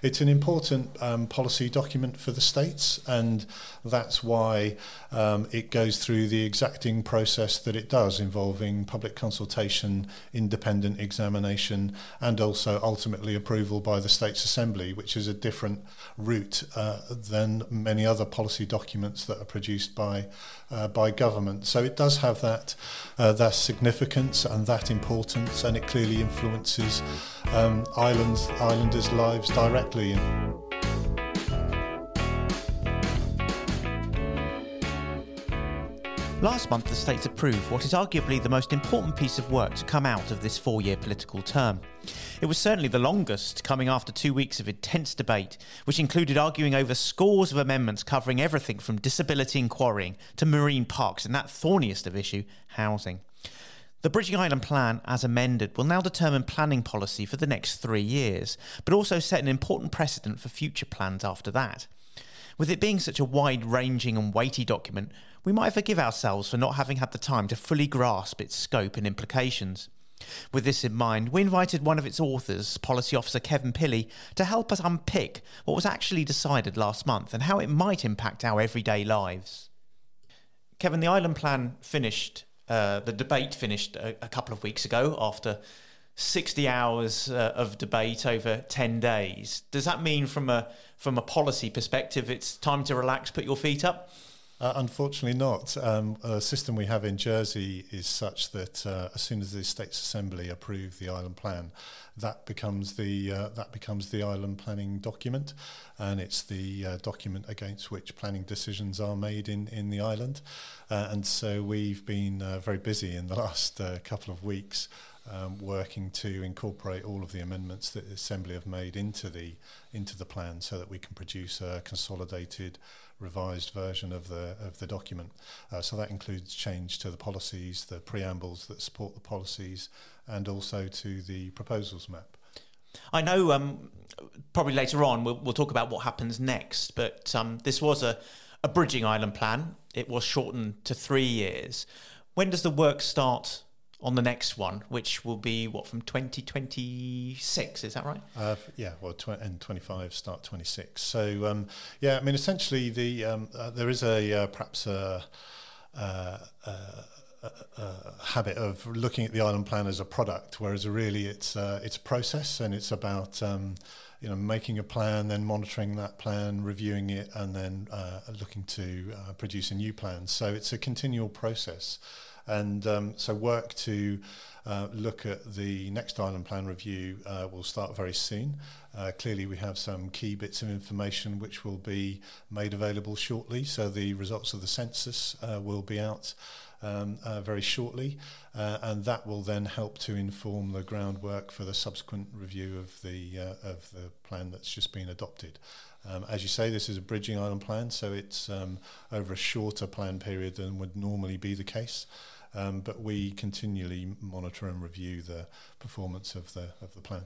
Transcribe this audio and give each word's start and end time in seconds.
It's 0.00 0.20
an 0.20 0.28
important 0.28 0.96
um, 1.02 1.26
policy 1.26 1.68
document 1.68 2.18
for 2.18 2.30
the 2.30 2.40
states, 2.40 3.00
and 3.08 3.44
that's 3.84 4.22
why 4.22 4.76
um, 5.10 5.48
it 5.50 5.72
goes 5.72 5.98
through 5.98 6.28
the 6.28 6.44
exacting 6.44 7.02
process 7.02 7.58
that 7.58 7.74
it 7.74 7.90
does, 7.90 8.20
involving 8.20 8.84
public 8.84 9.16
consultation, 9.16 10.06
independent 10.32 11.00
examination, 11.00 11.96
and 12.20 12.40
also 12.40 12.78
ultimately 12.80 13.34
approval 13.34 13.80
by 13.80 13.98
the 13.98 14.08
States 14.08 14.44
Assembly, 14.44 14.92
which 14.92 15.16
is 15.16 15.26
a 15.26 15.34
different 15.34 15.82
route 16.16 16.62
uh, 16.76 17.00
than 17.10 17.64
many 17.68 18.06
other 18.06 18.24
policy 18.24 18.64
documents 18.64 19.24
that 19.24 19.40
are 19.40 19.44
produced 19.44 19.96
by 19.96 20.28
uh, 20.70 20.86
by 20.86 21.10
government. 21.10 21.66
So 21.66 21.82
it 21.82 21.96
does 21.96 22.18
have 22.18 22.40
that 22.42 22.76
uh, 23.18 23.32
that 23.32 23.54
significance 23.54 24.44
and 24.44 24.64
that 24.68 24.92
importance, 24.92 25.64
and 25.64 25.76
it 25.76 25.88
clearly 25.88 26.20
influences 26.20 27.02
um, 27.52 27.84
islands 27.96 28.48
islanders' 28.60 29.10
lives 29.10 29.48
directly. 29.48 29.87
Last 36.40 36.70
month, 36.70 36.84
the 36.84 36.94
states 36.94 37.26
approved 37.26 37.68
what 37.68 37.84
is 37.84 37.92
arguably 37.92 38.40
the 38.40 38.48
most 38.48 38.72
important 38.72 39.16
piece 39.16 39.40
of 39.40 39.50
work 39.50 39.74
to 39.74 39.84
come 39.84 40.06
out 40.06 40.30
of 40.30 40.40
this 40.40 40.56
four 40.56 40.80
year 40.80 40.96
political 40.96 41.42
term. 41.42 41.80
It 42.40 42.46
was 42.46 42.58
certainly 42.58 42.88
the 42.88 43.00
longest, 43.00 43.64
coming 43.64 43.88
after 43.88 44.12
two 44.12 44.32
weeks 44.32 44.60
of 44.60 44.68
intense 44.68 45.16
debate, 45.16 45.58
which 45.84 45.98
included 45.98 46.38
arguing 46.38 46.76
over 46.76 46.94
scores 46.94 47.50
of 47.50 47.58
amendments 47.58 48.04
covering 48.04 48.40
everything 48.40 48.78
from 48.78 49.00
disability 49.00 49.58
and 49.58 49.68
quarrying 49.68 50.16
to 50.36 50.46
marine 50.46 50.84
parks 50.84 51.24
and 51.24 51.34
that 51.34 51.50
thorniest 51.50 52.06
of 52.06 52.14
issue, 52.14 52.44
housing. 52.68 53.18
The 54.02 54.10
Bridging 54.10 54.36
Island 54.36 54.62
Plan, 54.62 55.00
as 55.06 55.24
amended, 55.24 55.76
will 55.76 55.84
now 55.84 56.00
determine 56.00 56.44
planning 56.44 56.84
policy 56.84 57.26
for 57.26 57.36
the 57.36 57.48
next 57.48 57.78
three 57.78 58.00
years, 58.00 58.56
but 58.84 58.94
also 58.94 59.18
set 59.18 59.40
an 59.40 59.48
important 59.48 59.90
precedent 59.90 60.38
for 60.38 60.48
future 60.48 60.86
plans 60.86 61.24
after 61.24 61.50
that. 61.50 61.88
With 62.58 62.70
it 62.70 62.78
being 62.78 63.00
such 63.00 63.18
a 63.18 63.24
wide 63.24 63.64
ranging 63.64 64.16
and 64.16 64.32
weighty 64.32 64.64
document, 64.64 65.10
we 65.42 65.52
might 65.52 65.72
forgive 65.72 65.98
ourselves 65.98 66.48
for 66.48 66.56
not 66.56 66.76
having 66.76 66.98
had 66.98 67.10
the 67.10 67.18
time 67.18 67.48
to 67.48 67.56
fully 67.56 67.88
grasp 67.88 68.40
its 68.40 68.54
scope 68.54 68.96
and 68.96 69.06
implications. 69.06 69.88
With 70.52 70.64
this 70.64 70.84
in 70.84 70.94
mind, 70.94 71.30
we 71.30 71.40
invited 71.40 71.84
one 71.84 71.98
of 71.98 72.06
its 72.06 72.20
authors, 72.20 72.78
Policy 72.78 73.16
Officer 73.16 73.40
Kevin 73.40 73.72
Pilley, 73.72 74.08
to 74.36 74.44
help 74.44 74.70
us 74.70 74.80
unpick 74.80 75.42
what 75.64 75.74
was 75.74 75.86
actually 75.86 76.24
decided 76.24 76.76
last 76.76 77.04
month 77.04 77.34
and 77.34 77.44
how 77.44 77.58
it 77.58 77.68
might 77.68 78.04
impact 78.04 78.44
our 78.44 78.60
everyday 78.60 79.04
lives. 79.04 79.70
Kevin, 80.78 81.00
the 81.00 81.08
Island 81.08 81.34
Plan 81.34 81.76
finished 81.80 82.44
uh, 82.68 83.00
the 83.00 83.12
debate 83.12 83.54
finished 83.54 83.96
a, 83.96 84.16
a, 84.22 84.28
couple 84.28 84.52
of 84.52 84.62
weeks 84.62 84.84
ago 84.84 85.16
after 85.20 85.58
60 86.16 86.68
hours 86.68 87.30
uh, 87.30 87.52
of 87.54 87.78
debate 87.78 88.26
over 88.26 88.64
10 88.68 89.00
days. 89.00 89.62
Does 89.70 89.84
that 89.84 90.02
mean, 90.02 90.26
from 90.26 90.50
a 90.50 90.68
from 90.96 91.16
a 91.16 91.22
policy 91.22 91.70
perspective, 91.70 92.28
it's 92.28 92.56
time 92.56 92.82
to 92.84 92.96
relax, 92.96 93.30
put 93.30 93.44
your 93.44 93.56
feet 93.56 93.84
up? 93.84 94.10
Uh, 94.60 94.72
unfortunately, 94.74 95.38
not. 95.38 95.76
Um, 95.76 96.16
a 96.24 96.40
system 96.40 96.74
we 96.74 96.86
have 96.86 97.04
in 97.04 97.16
Jersey 97.16 97.86
is 97.92 98.08
such 98.08 98.50
that 98.50 98.84
uh, 98.84 99.08
as 99.14 99.22
soon 99.22 99.40
as 99.40 99.52
the 99.52 99.62
States 99.62 100.00
Assembly 100.00 100.48
approve 100.48 100.98
the 100.98 101.08
island 101.08 101.36
plan, 101.36 101.70
that 102.16 102.44
becomes 102.44 102.96
the 102.96 103.30
uh, 103.30 103.48
that 103.50 103.70
becomes 103.70 104.10
the 104.10 104.24
island 104.24 104.58
planning 104.58 104.98
document, 104.98 105.54
and 105.96 106.20
it's 106.20 106.42
the 106.42 106.84
uh, 106.84 106.96
document 107.02 107.44
against 107.46 107.92
which 107.92 108.16
planning 108.16 108.42
decisions 108.42 109.00
are 109.00 109.14
made 109.14 109.48
in 109.48 109.68
in 109.68 109.90
the 109.90 110.00
island. 110.00 110.40
Uh, 110.90 111.08
and 111.12 111.24
so 111.24 111.62
we've 111.62 112.04
been 112.04 112.42
uh, 112.42 112.58
very 112.58 112.78
busy 112.78 113.14
in 113.14 113.28
the 113.28 113.36
last 113.46 113.80
couple 114.02 114.34
of 114.34 114.42
weeks. 114.42 114.88
Um, 115.30 115.58
working 115.58 116.10
to 116.12 116.42
incorporate 116.42 117.04
all 117.04 117.22
of 117.22 117.32
the 117.32 117.40
amendments 117.40 117.90
that 117.90 118.08
the 118.08 118.14
Assembly 118.14 118.54
have 118.54 118.66
made 118.66 118.96
into 118.96 119.28
the 119.28 119.56
into 119.92 120.16
the 120.16 120.24
plan, 120.24 120.62
so 120.62 120.78
that 120.78 120.88
we 120.88 120.98
can 120.98 121.14
produce 121.14 121.60
a 121.60 121.82
consolidated 121.84 122.78
revised 123.20 123.70
version 123.70 124.12
of 124.12 124.28
the 124.28 124.56
of 124.60 124.78
the 124.78 124.86
document. 124.86 125.32
Uh, 125.72 125.80
so 125.80 125.96
that 125.96 126.10
includes 126.10 126.54
change 126.54 126.98
to 127.00 127.10
the 127.10 127.16
policies, 127.16 127.84
the 127.84 128.00
preambles 128.00 128.66
that 128.66 128.80
support 128.80 129.14
the 129.14 129.20
policies, 129.20 129.88
and 130.26 130.48
also 130.48 130.88
to 130.88 131.22
the 131.22 131.50
proposals 131.50 132.08
map. 132.08 132.36
I 133.12 133.22
know. 133.22 133.52
Um, 133.52 133.90
probably 134.52 134.72
later 134.72 135.04
on 135.04 135.22
we'll, 135.24 135.38
we'll, 135.38 135.52
talk 135.52 135.70
about 135.70 135.90
what 135.90 136.04
happens 136.04 136.40
next, 136.40 136.96
but 136.96 137.32
um, 137.34 137.58
this 137.62 137.80
was 137.80 138.02
a, 138.02 138.18
a 138.64 138.68
bridging 138.68 139.04
island 139.04 139.34
plan. 139.34 139.76
It 139.94 140.08
was 140.08 140.24
shortened 140.24 140.84
to 140.84 140.94
three 140.94 141.22
years. 141.22 141.86
When 142.34 142.50
does 142.50 142.62
the 142.62 142.70
work 142.70 143.00
start 143.00 143.62
on 144.00 144.14
the 144.14 144.22
next 144.22 144.56
one, 144.56 144.84
which 144.88 145.24
will 145.24 145.36
be 145.36 145.66
what 145.66 145.86
from 145.86 146.02
2026, 146.02 147.84
is 147.84 147.94
that 147.94 148.04
right? 148.04 148.20
Uh, 148.36 148.54
yeah, 148.76 148.92
well, 149.00 149.12
tw- 149.12 149.28
and 149.28 149.60
25 149.60 150.14
start 150.14 150.44
26. 150.44 151.02
So 151.02 151.46
um, 151.46 151.66
yeah, 152.00 152.18
I 152.18 152.24
mean, 152.24 152.34
essentially, 152.34 152.90
the 152.90 153.24
um, 153.24 153.48
uh, 153.56 153.70
there 153.70 153.88
is 153.88 154.02
a 154.02 154.32
uh, 154.32 154.46
perhaps 154.46 154.86
a, 154.86 155.24
a, 155.94 156.40
a, 157.42 158.14
habit 158.22 158.56
of 158.56 158.86
looking 158.86 159.24
at 159.24 159.32
the 159.32 159.40
island 159.40 159.66
plan 159.66 159.86
as 159.86 160.00
a 160.00 160.04
product, 160.04 160.60
whereas 160.60 160.86
really 160.88 161.26
it's 161.26 161.56
uh, 161.56 161.80
it's 161.82 161.96
a 161.96 162.00
process 162.00 162.60
and 162.60 162.74
it's 162.74 162.92
about 162.92 163.42
um, 163.42 163.74
you 164.20 164.28
know 164.28 164.36
making 164.36 164.78
a 164.78 164.82
plan, 164.82 165.28
then 165.28 165.44
monitoring 165.44 165.96
that 165.96 166.18
plan, 166.18 166.62
reviewing 166.62 167.10
it, 167.10 167.30
and 167.34 167.54
then 167.54 167.88
uh, 167.90 168.20
looking 168.40 168.64
to 168.64 169.12
uh, 169.14 169.32
produce 169.34 169.70
a 169.70 169.74
new 169.74 169.92
plan. 169.92 170.26
So 170.26 170.46
it's 170.48 170.72
a 170.72 170.78
continual 170.78 171.28
process. 171.28 171.98
And 172.46 172.86
um, 172.86 173.12
so 173.16 173.34
work 173.34 173.74
to 173.74 174.18
uh, 174.64 174.88
look 174.92 175.26
at 175.26 175.54
the 175.54 175.90
next 175.90 176.18
island 176.18 176.46
plan 176.46 176.66
review 176.66 177.18
uh, 177.26 177.46
will 177.50 177.62
start 177.62 177.94
very 177.94 178.14
soon. 178.14 178.56
Uh, 178.96 179.12
clearly, 179.18 179.44
we 179.46 179.56
have 179.58 179.76
some 179.76 180.08
key 180.08 180.34
bits 180.34 180.62
of 180.62 180.70
information 180.70 181.38
which 181.38 181.64
will 181.64 181.76
be 181.76 182.20
made 182.50 182.72
available 182.72 183.16
shortly. 183.16 183.64
So 183.64 183.90
the 183.90 184.14
results 184.14 184.54
of 184.54 184.62
the 184.62 184.66
census 184.66 185.36
uh, 185.42 185.60
will 185.62 185.82
be 185.82 186.00
out. 186.00 186.34
Um, 186.80 187.18
uh, 187.24 187.40
very 187.40 187.60
shortly, 187.60 188.18
uh, 188.54 188.78
and 188.82 189.04
that 189.04 189.26
will 189.26 189.42
then 189.42 189.64
help 189.64 189.98
to 189.98 190.14
inform 190.14 190.70
the 190.70 190.84
groundwork 190.84 191.50
for 191.50 191.64
the 191.64 191.74
subsequent 191.74 192.28
review 192.32 192.78
of 192.78 193.02
the 193.02 193.32
uh, 193.36 193.68
of 193.68 193.90
the 193.90 194.12
plan 194.22 194.52
that's 194.52 194.72
just 194.72 194.92
been 194.92 195.08
adopted. 195.08 195.58
Um, 196.08 196.24
as 196.28 196.42
you 196.42 196.48
say, 196.48 196.70
this 196.70 196.88
is 196.88 196.96
a 196.96 197.00
bridging 197.00 197.36
island 197.36 197.62
plan, 197.62 197.90
so 197.90 198.12
it's 198.12 198.48
um, 198.48 198.78
over 199.10 199.32
a 199.32 199.36
shorter 199.36 199.88
plan 199.88 200.20
period 200.20 200.54
than 200.54 200.78
would 200.78 200.94
normally 200.94 201.36
be 201.36 201.54
the 201.54 201.64
case. 201.64 202.06
Um, 202.54 202.80
but 202.80 203.02
we 203.02 203.32
continually 203.32 204.14
monitor 204.20 204.68
and 204.68 204.82
review 204.82 205.20
the 205.20 205.46
performance 205.80 206.34
of 206.34 206.54
the 206.54 206.68
of 206.80 206.94
the 206.94 207.00
plan. 207.00 207.24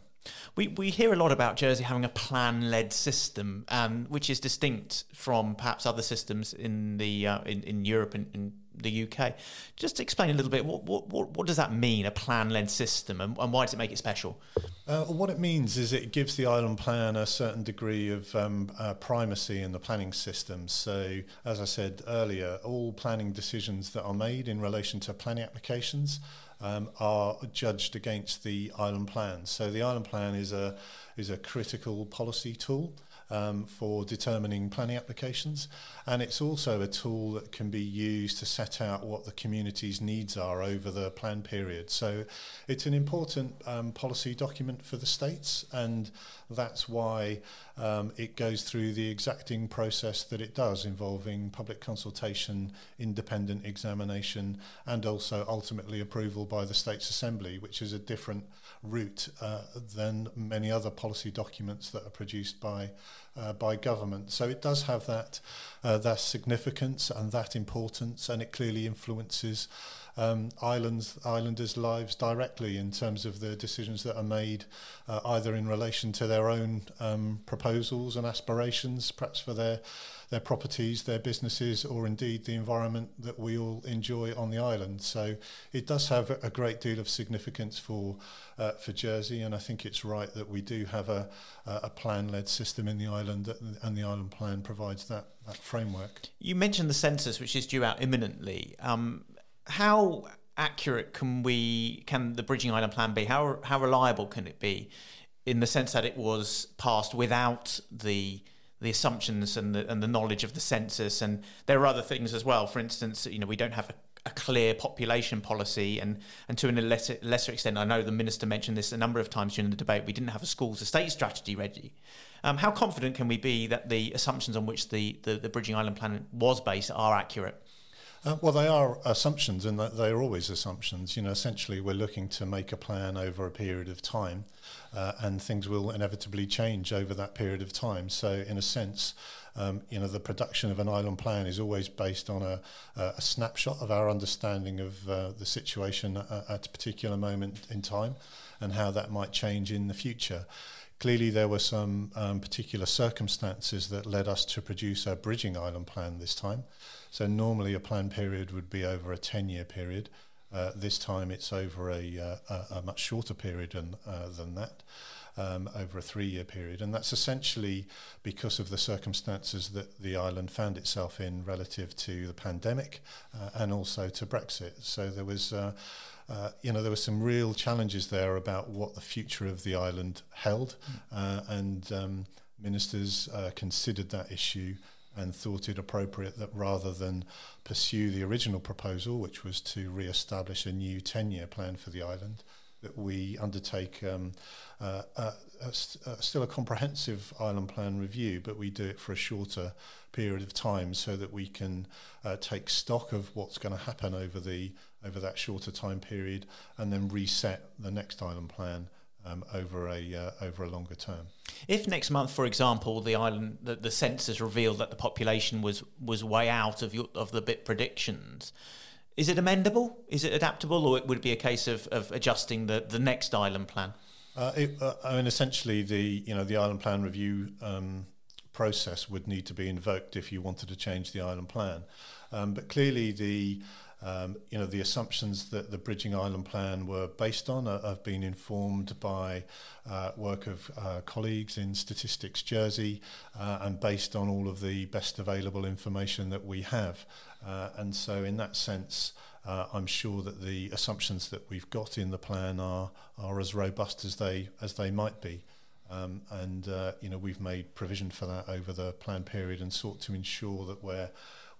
We 0.56 0.68
we 0.68 0.90
hear 0.90 1.12
a 1.12 1.16
lot 1.16 1.32
about 1.32 1.56
Jersey 1.56 1.84
having 1.84 2.04
a 2.04 2.08
plan 2.08 2.70
led 2.70 2.92
system, 2.92 3.64
um, 3.68 4.06
which 4.08 4.30
is 4.30 4.40
distinct 4.40 5.04
from 5.14 5.54
perhaps 5.54 5.86
other 5.86 6.02
systems 6.02 6.52
in 6.52 6.96
the 6.96 7.26
uh, 7.26 7.42
in 7.42 7.62
in 7.62 7.84
Europe 7.84 8.14
and 8.14 8.26
in 8.34 8.52
the 8.76 9.08
UK. 9.08 9.34
Just 9.76 10.00
explain 10.00 10.30
a 10.30 10.34
little 10.34 10.50
bit 10.50 10.64
what 10.64 10.84
what 10.84 11.08
what, 11.08 11.46
does 11.46 11.56
that 11.56 11.72
mean, 11.72 12.06
a 12.06 12.10
plan 12.10 12.50
led 12.50 12.70
system, 12.70 13.20
and, 13.20 13.36
and, 13.38 13.52
why 13.52 13.64
does 13.64 13.74
it 13.74 13.78
make 13.78 13.92
it 13.92 13.98
special? 13.98 14.38
Uh, 14.86 15.04
what 15.04 15.30
it 15.30 15.38
means 15.38 15.78
is 15.78 15.92
it 15.92 16.12
gives 16.12 16.36
the 16.36 16.46
island 16.46 16.78
plan 16.78 17.16
a 17.16 17.26
certain 17.26 17.62
degree 17.62 18.10
of 18.10 18.34
um, 18.34 18.70
uh, 18.78 18.94
primacy 18.94 19.62
in 19.62 19.72
the 19.72 19.78
planning 19.78 20.12
system. 20.12 20.68
So, 20.68 21.20
as 21.44 21.60
I 21.60 21.64
said 21.64 22.02
earlier, 22.06 22.58
all 22.64 22.92
planning 22.92 23.32
decisions 23.32 23.90
that 23.90 24.02
are 24.02 24.14
made 24.14 24.48
in 24.48 24.60
relation 24.60 25.00
to 25.00 25.14
planning 25.14 25.44
applications 25.44 26.20
um, 26.62 26.90
are 27.00 27.36
judged 27.52 27.96
against 27.96 28.44
the 28.44 28.72
island 28.78 29.08
plan. 29.08 29.44
So 29.46 29.70
the 29.70 29.82
island 29.82 30.06
plan 30.06 30.34
is 30.34 30.52
a 30.52 30.76
is 31.16 31.28
a 31.28 31.36
critical 31.36 32.06
policy 32.06 32.54
tool 32.54 32.94
um, 33.32 33.64
for 33.64 34.04
determining 34.04 34.68
planning 34.68 34.96
applications. 34.96 35.66
And 36.06 36.22
it's 36.22 36.40
also 36.40 36.82
a 36.82 36.86
tool 36.86 37.32
that 37.32 37.50
can 37.50 37.70
be 37.70 37.80
used 37.80 38.38
to 38.38 38.46
set 38.46 38.80
out 38.80 39.04
what 39.04 39.24
the 39.24 39.32
community's 39.32 40.00
needs 40.00 40.36
are 40.36 40.62
over 40.62 40.90
the 40.90 41.10
plan 41.10 41.42
period. 41.42 41.90
So 41.90 42.24
it's 42.68 42.86
an 42.86 42.94
important 42.94 43.54
um, 43.66 43.90
policy 43.92 44.34
document 44.34 44.84
for 44.84 44.98
the 44.98 45.06
states, 45.06 45.64
and 45.72 46.10
that's 46.50 46.88
why 46.88 47.40
um, 47.76 48.12
it 48.16 48.36
goes 48.36 48.62
through 48.62 48.92
the 48.92 49.10
exacting 49.10 49.68
process 49.68 50.24
that 50.24 50.40
it 50.40 50.54
does, 50.54 50.84
involving 50.84 51.50
public 51.50 51.80
consultation, 51.80 52.72
independent 52.98 53.64
examination, 53.64 54.58
and 54.86 55.06
also 55.06 55.44
ultimately 55.48 56.00
approval 56.00 56.44
by 56.44 56.64
the 56.64 56.74
States 56.74 57.08
Assembly, 57.08 57.58
which 57.58 57.80
is 57.80 57.92
a 57.92 57.98
different 57.98 58.44
route 58.82 59.28
uh, 59.40 59.62
than 59.94 60.28
many 60.36 60.70
other 60.70 60.90
policy 60.90 61.30
documents 61.30 61.90
that 61.90 62.06
are 62.06 62.10
produced 62.10 62.60
by 62.60 62.90
uh, 63.36 63.52
by 63.52 63.76
government. 63.76 64.30
So 64.30 64.48
it 64.48 64.62
does 64.62 64.82
have 64.84 65.06
that 65.06 65.40
uh, 65.84 65.98
that 65.98 66.20
significance 66.20 67.10
and 67.10 67.32
that 67.32 67.56
importance, 67.56 68.28
and 68.28 68.42
it 68.42 68.52
clearly 68.52 68.86
influences 68.86 69.68
um, 70.16 70.50
islands 70.60 71.18
islanders' 71.24 71.76
lives 71.76 72.14
directly 72.14 72.76
in 72.76 72.90
terms 72.90 73.24
of 73.24 73.40
the 73.40 73.56
decisions 73.56 74.02
that 74.02 74.16
are 74.16 74.22
made, 74.22 74.64
uh, 75.08 75.20
either 75.24 75.54
in 75.54 75.66
relation 75.66 76.12
to 76.12 76.26
their 76.26 76.48
own 76.50 76.82
um, 77.00 77.40
proposals 77.46 78.16
and 78.16 78.26
aspirations, 78.26 79.10
perhaps 79.10 79.40
for 79.40 79.54
their 79.54 79.80
their 80.28 80.40
properties, 80.40 81.02
their 81.02 81.18
businesses, 81.18 81.84
or 81.84 82.06
indeed 82.06 82.46
the 82.46 82.54
environment 82.54 83.10
that 83.18 83.38
we 83.38 83.58
all 83.58 83.82
enjoy 83.86 84.34
on 84.34 84.50
the 84.50 84.56
island. 84.56 85.02
So 85.02 85.36
it 85.74 85.86
does 85.86 86.08
have 86.08 86.30
a 86.42 86.48
great 86.48 86.80
deal 86.80 86.98
of 86.98 87.08
significance 87.08 87.78
for 87.78 88.16
uh, 88.58 88.72
for 88.72 88.92
Jersey, 88.92 89.42
and 89.42 89.54
I 89.54 89.58
think 89.58 89.84
it's 89.84 90.04
right 90.04 90.32
that 90.34 90.48
we 90.48 90.60
do 90.60 90.84
have 90.86 91.08
a, 91.08 91.28
a 91.66 91.90
plan-led 91.90 92.48
system 92.48 92.88
in 92.88 92.98
the 92.98 93.06
island, 93.06 93.21
and 93.28 93.96
the 93.96 94.02
island 94.02 94.30
plan 94.30 94.62
provides 94.62 95.08
that, 95.08 95.26
that 95.46 95.56
framework. 95.56 96.28
You 96.38 96.54
mentioned 96.54 96.88
the 96.90 96.94
census, 96.94 97.40
which 97.40 97.56
is 97.56 97.66
due 97.66 97.84
out 97.84 98.02
imminently. 98.02 98.74
Um, 98.80 99.24
how 99.66 100.28
accurate 100.56 101.12
can 101.12 101.42
we 101.42 102.04
can 102.06 102.34
the 102.34 102.42
bridging 102.42 102.70
island 102.70 102.92
plan 102.92 103.14
be? 103.14 103.24
How 103.24 103.58
how 103.62 103.80
reliable 103.80 104.26
can 104.26 104.46
it 104.46 104.58
be, 104.60 104.90
in 105.46 105.60
the 105.60 105.66
sense 105.66 105.92
that 105.92 106.04
it 106.04 106.16
was 106.16 106.68
passed 106.78 107.14
without 107.14 107.80
the 107.90 108.40
the 108.80 108.90
assumptions 108.90 109.56
and 109.56 109.74
the 109.74 109.90
and 109.90 110.02
the 110.02 110.08
knowledge 110.08 110.44
of 110.44 110.54
the 110.54 110.60
census, 110.60 111.22
and 111.22 111.42
there 111.66 111.80
are 111.80 111.86
other 111.86 112.02
things 112.02 112.34
as 112.34 112.44
well. 112.44 112.66
For 112.66 112.80
instance, 112.80 113.26
you 113.26 113.38
know 113.38 113.46
we 113.46 113.56
don't 113.56 113.74
have 113.74 113.90
a 113.90 113.94
a 114.24 114.30
clear 114.30 114.74
population 114.74 115.40
policy, 115.40 115.98
and, 115.98 116.18
and 116.48 116.56
to 116.58 116.68
a 116.68 116.72
lesser, 116.72 117.18
lesser 117.22 117.52
extent, 117.52 117.76
I 117.76 117.84
know 117.84 118.02
the 118.02 118.12
minister 118.12 118.46
mentioned 118.46 118.76
this 118.76 118.92
a 118.92 118.96
number 118.96 119.18
of 119.18 119.28
times 119.28 119.54
during 119.54 119.70
the 119.70 119.76
debate. 119.76 120.04
We 120.06 120.12
didn't 120.12 120.30
have 120.30 120.42
a 120.42 120.46
schools 120.46 120.80
estate 120.80 121.10
strategy 121.10 121.56
ready. 121.56 121.92
Um, 122.44 122.56
how 122.56 122.70
confident 122.70 123.14
can 123.14 123.28
we 123.28 123.36
be 123.36 123.66
that 123.68 123.88
the 123.88 124.12
assumptions 124.12 124.56
on 124.56 124.66
which 124.66 124.88
the, 124.88 125.18
the, 125.22 125.36
the 125.36 125.48
Bridging 125.48 125.76
Island 125.76 125.96
Plan 125.96 126.26
was 126.32 126.60
based 126.60 126.90
are 126.92 127.14
accurate? 127.14 127.62
Uh, 128.24 128.36
well, 128.40 128.52
they 128.52 128.68
are 128.68 128.98
assumptions, 129.04 129.64
and 129.64 129.80
they 129.80 130.10
are 130.10 130.22
always 130.22 130.48
assumptions. 130.48 131.16
You 131.16 131.22
know, 131.22 131.30
essentially, 131.30 131.80
we're 131.80 131.94
looking 131.94 132.28
to 132.28 132.46
make 132.46 132.70
a 132.70 132.76
plan 132.76 133.16
over 133.16 133.46
a 133.46 133.50
period 133.50 133.88
of 133.88 134.00
time, 134.00 134.44
uh, 134.94 135.12
and 135.20 135.42
things 135.42 135.68
will 135.68 135.90
inevitably 135.90 136.46
change 136.46 136.92
over 136.92 137.14
that 137.14 137.34
period 137.34 137.62
of 137.62 137.72
time. 137.72 138.08
So, 138.08 138.44
in 138.46 138.56
a 138.56 138.62
sense, 138.62 139.14
um, 139.56 139.82
you 139.90 139.98
know, 139.98 140.06
the 140.06 140.20
production 140.20 140.70
of 140.70 140.78
an 140.78 140.88
island 140.88 141.18
plan 141.18 141.46
is 141.46 141.58
always 141.58 141.88
based 141.88 142.30
on 142.30 142.42
a, 142.42 142.60
a 142.96 143.20
snapshot 143.20 143.78
of 143.80 143.90
our 143.90 144.08
understanding 144.08 144.78
of 144.78 145.08
uh, 145.08 145.32
the 145.36 145.46
situation 145.46 146.16
at, 146.16 146.30
at 146.48 146.66
a 146.66 146.70
particular 146.70 147.16
moment 147.16 147.66
in 147.70 147.82
time, 147.82 148.14
and 148.60 148.74
how 148.74 148.92
that 148.92 149.10
might 149.10 149.32
change 149.32 149.72
in 149.72 149.88
the 149.88 149.94
future. 149.94 150.46
Clearly, 151.02 151.30
there 151.30 151.48
were 151.48 151.58
some 151.58 152.12
um, 152.14 152.38
particular 152.38 152.86
circumstances 152.86 153.88
that 153.88 154.06
led 154.06 154.28
us 154.28 154.44
to 154.44 154.62
produce 154.62 155.04
a 155.04 155.16
bridging 155.16 155.56
island 155.56 155.88
plan 155.88 156.20
this 156.20 156.32
time. 156.32 156.62
So 157.10 157.26
normally 157.26 157.74
a 157.74 157.80
plan 157.80 158.08
period 158.08 158.52
would 158.52 158.70
be 158.70 158.84
over 158.84 159.12
a 159.12 159.18
10-year 159.18 159.64
period. 159.64 160.10
Uh, 160.54 160.70
this 160.76 161.00
time 161.00 161.32
it's 161.32 161.52
over 161.52 161.90
a, 161.90 162.38
uh, 162.48 162.62
a, 162.70 162.82
much 162.82 163.00
shorter 163.00 163.34
period 163.34 163.72
than, 163.72 163.96
uh, 164.06 164.28
than 164.28 164.54
that, 164.54 164.84
um, 165.36 165.68
over 165.74 165.98
a 165.98 166.02
three-year 166.02 166.44
period. 166.44 166.80
And 166.80 166.94
that's 166.94 167.12
essentially 167.12 167.86
because 168.22 168.60
of 168.60 168.70
the 168.70 168.78
circumstances 168.78 169.70
that 169.70 170.00
the 170.00 170.14
island 170.14 170.52
found 170.52 170.78
itself 170.78 171.18
in 171.18 171.44
relative 171.44 171.96
to 171.96 172.28
the 172.28 172.32
pandemic 172.32 173.00
uh, 173.34 173.50
and 173.54 173.72
also 173.72 174.08
to 174.08 174.24
Brexit. 174.24 174.84
So 174.84 175.10
there 175.10 175.24
was... 175.24 175.52
Uh, 176.32 176.34
uh, 176.42 176.50
you 176.62 176.72
know, 176.72 176.82
there 176.82 176.90
were 176.90 176.96
some 176.96 177.22
real 177.22 177.54
challenges 177.54 178.08
there 178.08 178.36
about 178.36 178.70
what 178.70 178.94
the 178.94 179.00
future 179.00 179.46
of 179.46 179.62
the 179.64 179.74
island 179.74 180.22
held, 180.32 180.76
mm. 181.12 181.48
and 181.48 181.92
um, 181.92 182.26
ministers 182.60 183.28
considered 183.54 184.10
that 184.10 184.32
issue 184.32 184.74
and 185.14 185.34
thought 185.34 185.68
it 185.68 185.78
appropriate 185.78 186.38
that 186.38 186.48
rather 186.54 186.92
than 186.92 187.24
pursue 187.64 188.10
the 188.10 188.22
original 188.22 188.60
proposal, 188.60 189.18
which 189.18 189.44
was 189.44 189.60
to 189.60 189.90
re-establish 189.90 190.64
a 190.64 190.72
new 190.72 191.00
10-year 191.00 191.46
plan 191.46 191.76
for 191.76 191.90
the 191.90 192.02
island, 192.02 192.42
that 192.82 192.98
we 192.98 193.38
undertake 193.38 194.02
um, 194.02 194.32
uh, 194.80 195.02
uh, 195.16 195.30
still 196.18 196.42
a 196.42 196.46
comprehensive 196.46 197.32
island 197.38 197.68
plan 197.68 197.98
review, 197.98 198.40
but 198.42 198.58
we 198.58 198.70
do 198.70 198.84
it 198.84 198.98
for 198.98 199.12
a 199.12 199.16
shorter 199.16 199.72
period 200.10 200.42
of 200.42 200.52
time 200.52 200.92
so 200.92 201.16
that 201.16 201.32
we 201.32 201.46
can 201.46 201.86
uh, 202.24 202.36
take 202.40 202.68
stock 202.68 203.12
of 203.12 203.34
what's 203.36 203.58
going 203.58 203.74
to 203.74 203.82
happen 203.84 204.14
over 204.14 204.40
the 204.40 204.72
over 205.04 205.20
that 205.20 205.38
shorter 205.38 205.70
time 205.70 206.00
period, 206.00 206.46
and 206.76 206.92
then 206.92 207.08
reset 207.08 207.70
the 207.78 207.90
next 207.90 208.22
island 208.22 208.48
plan 208.48 208.88
um, 209.24 209.44
over 209.54 209.88
a 209.88 210.14
uh, 210.14 210.30
over 210.40 210.64
a 210.64 210.68
longer 210.68 210.94
term. 210.94 211.26
If 211.68 211.86
next 211.86 212.10
month, 212.10 212.30
for 212.30 212.44
example, 212.44 213.00
the 213.00 213.14
island 213.14 213.58
the, 213.62 213.76
the 213.76 213.90
census 213.90 214.40
revealed 214.40 214.78
that 214.78 214.90
the 214.90 214.96
population 214.96 215.62
was 215.62 215.82
was 216.00 216.24
way 216.24 216.48
out 216.48 216.82
of 216.82 216.94
your, 216.94 217.08
of 217.14 217.32
the 217.32 217.40
bit 217.40 217.64
predictions, 217.64 218.52
is 219.16 219.28
it 219.28 219.36
amendable? 219.36 219.96
Is 220.08 220.24
it 220.24 220.32
adaptable, 220.32 220.86
or 220.86 220.96
it 220.98 221.06
would 221.06 221.20
be 221.20 221.32
a 221.32 221.36
case 221.36 221.68
of, 221.68 221.86
of 221.88 222.10
adjusting 222.12 222.66
the, 222.66 222.84
the 222.88 222.98
next 222.98 223.34
island 223.34 223.68
plan? 223.68 223.92
Uh, 224.34 224.52
it, 224.56 224.80
uh, 224.80 224.94
I 225.04 225.16
mean, 225.16 225.26
essentially, 225.26 225.82
the 225.82 226.22
you 226.26 226.34
know 226.34 226.44
the 226.44 226.56
island 226.56 226.80
plan 226.80 227.02
review 227.02 227.48
um, 227.60 228.06
process 228.52 229.08
would 229.08 229.26
need 229.26 229.46
to 229.46 229.54
be 229.54 229.68
invoked 229.68 230.16
if 230.16 230.32
you 230.32 230.40
wanted 230.40 230.68
to 230.68 230.76
change 230.76 231.12
the 231.12 231.20
island 231.20 231.48
plan, 231.48 231.82
um, 232.32 232.54
but 232.54 232.68
clearly 232.68 233.12
the 233.12 233.60
um, 234.04 234.36
you 234.50 234.58
know, 234.58 234.66
the 234.66 234.80
assumptions 234.80 235.50
that 235.50 235.70
the 235.70 235.78
Bridging 235.78 236.14
Island 236.14 236.44
Plan 236.44 236.86
were 236.86 237.06
based 237.06 237.48
on 237.48 237.68
uh, 237.68 237.80
have 237.86 238.02
been 238.02 238.24
informed 238.24 238.98
by 238.98 239.44
uh, 239.88 240.10
work 240.16 240.48
of 240.48 240.70
uh, 240.76 241.00
colleagues 241.06 241.56
in 241.56 241.74
Statistics 241.74 242.42
Jersey 242.42 243.00
uh, 243.38 243.60
and 243.62 243.78
based 243.78 244.16
on 244.16 244.28
all 244.28 244.48
of 244.48 244.60
the 244.60 244.86
best 244.86 245.20
available 245.20 245.64
information 245.64 246.30
that 246.30 246.44
we 246.44 246.62
have. 246.62 247.06
Uh, 247.46 247.70
and 247.76 247.94
so 247.94 248.24
in 248.24 248.36
that 248.38 248.56
sense, 248.56 249.12
uh, 249.46 249.66
I'm 249.72 249.86
sure 249.86 250.22
that 250.22 250.42
the 250.42 250.70
assumptions 250.72 251.28
that 251.30 251.48
we've 251.48 251.68
got 251.70 251.96
in 251.96 252.10
the 252.10 252.18
plan 252.18 252.58
are, 252.58 252.90
are 253.18 253.38
as 253.38 253.54
robust 253.54 254.04
as 254.04 254.16
they, 254.16 254.48
as 254.60 254.74
they 254.74 254.90
might 254.90 255.20
be. 255.20 255.44
Um, 255.90 256.22
and, 256.30 256.66
you 257.00 257.10
know, 257.10 257.18
we've 257.18 257.40
made 257.40 257.74
provision 257.74 258.10
for 258.10 258.26
that 258.26 258.48
over 258.48 258.72
the 258.72 258.92
plan 258.92 259.24
period 259.24 259.60
and 259.60 259.72
sought 259.72 260.00
to 260.02 260.14
ensure 260.14 260.64
that 260.66 260.82
we're 260.82 261.10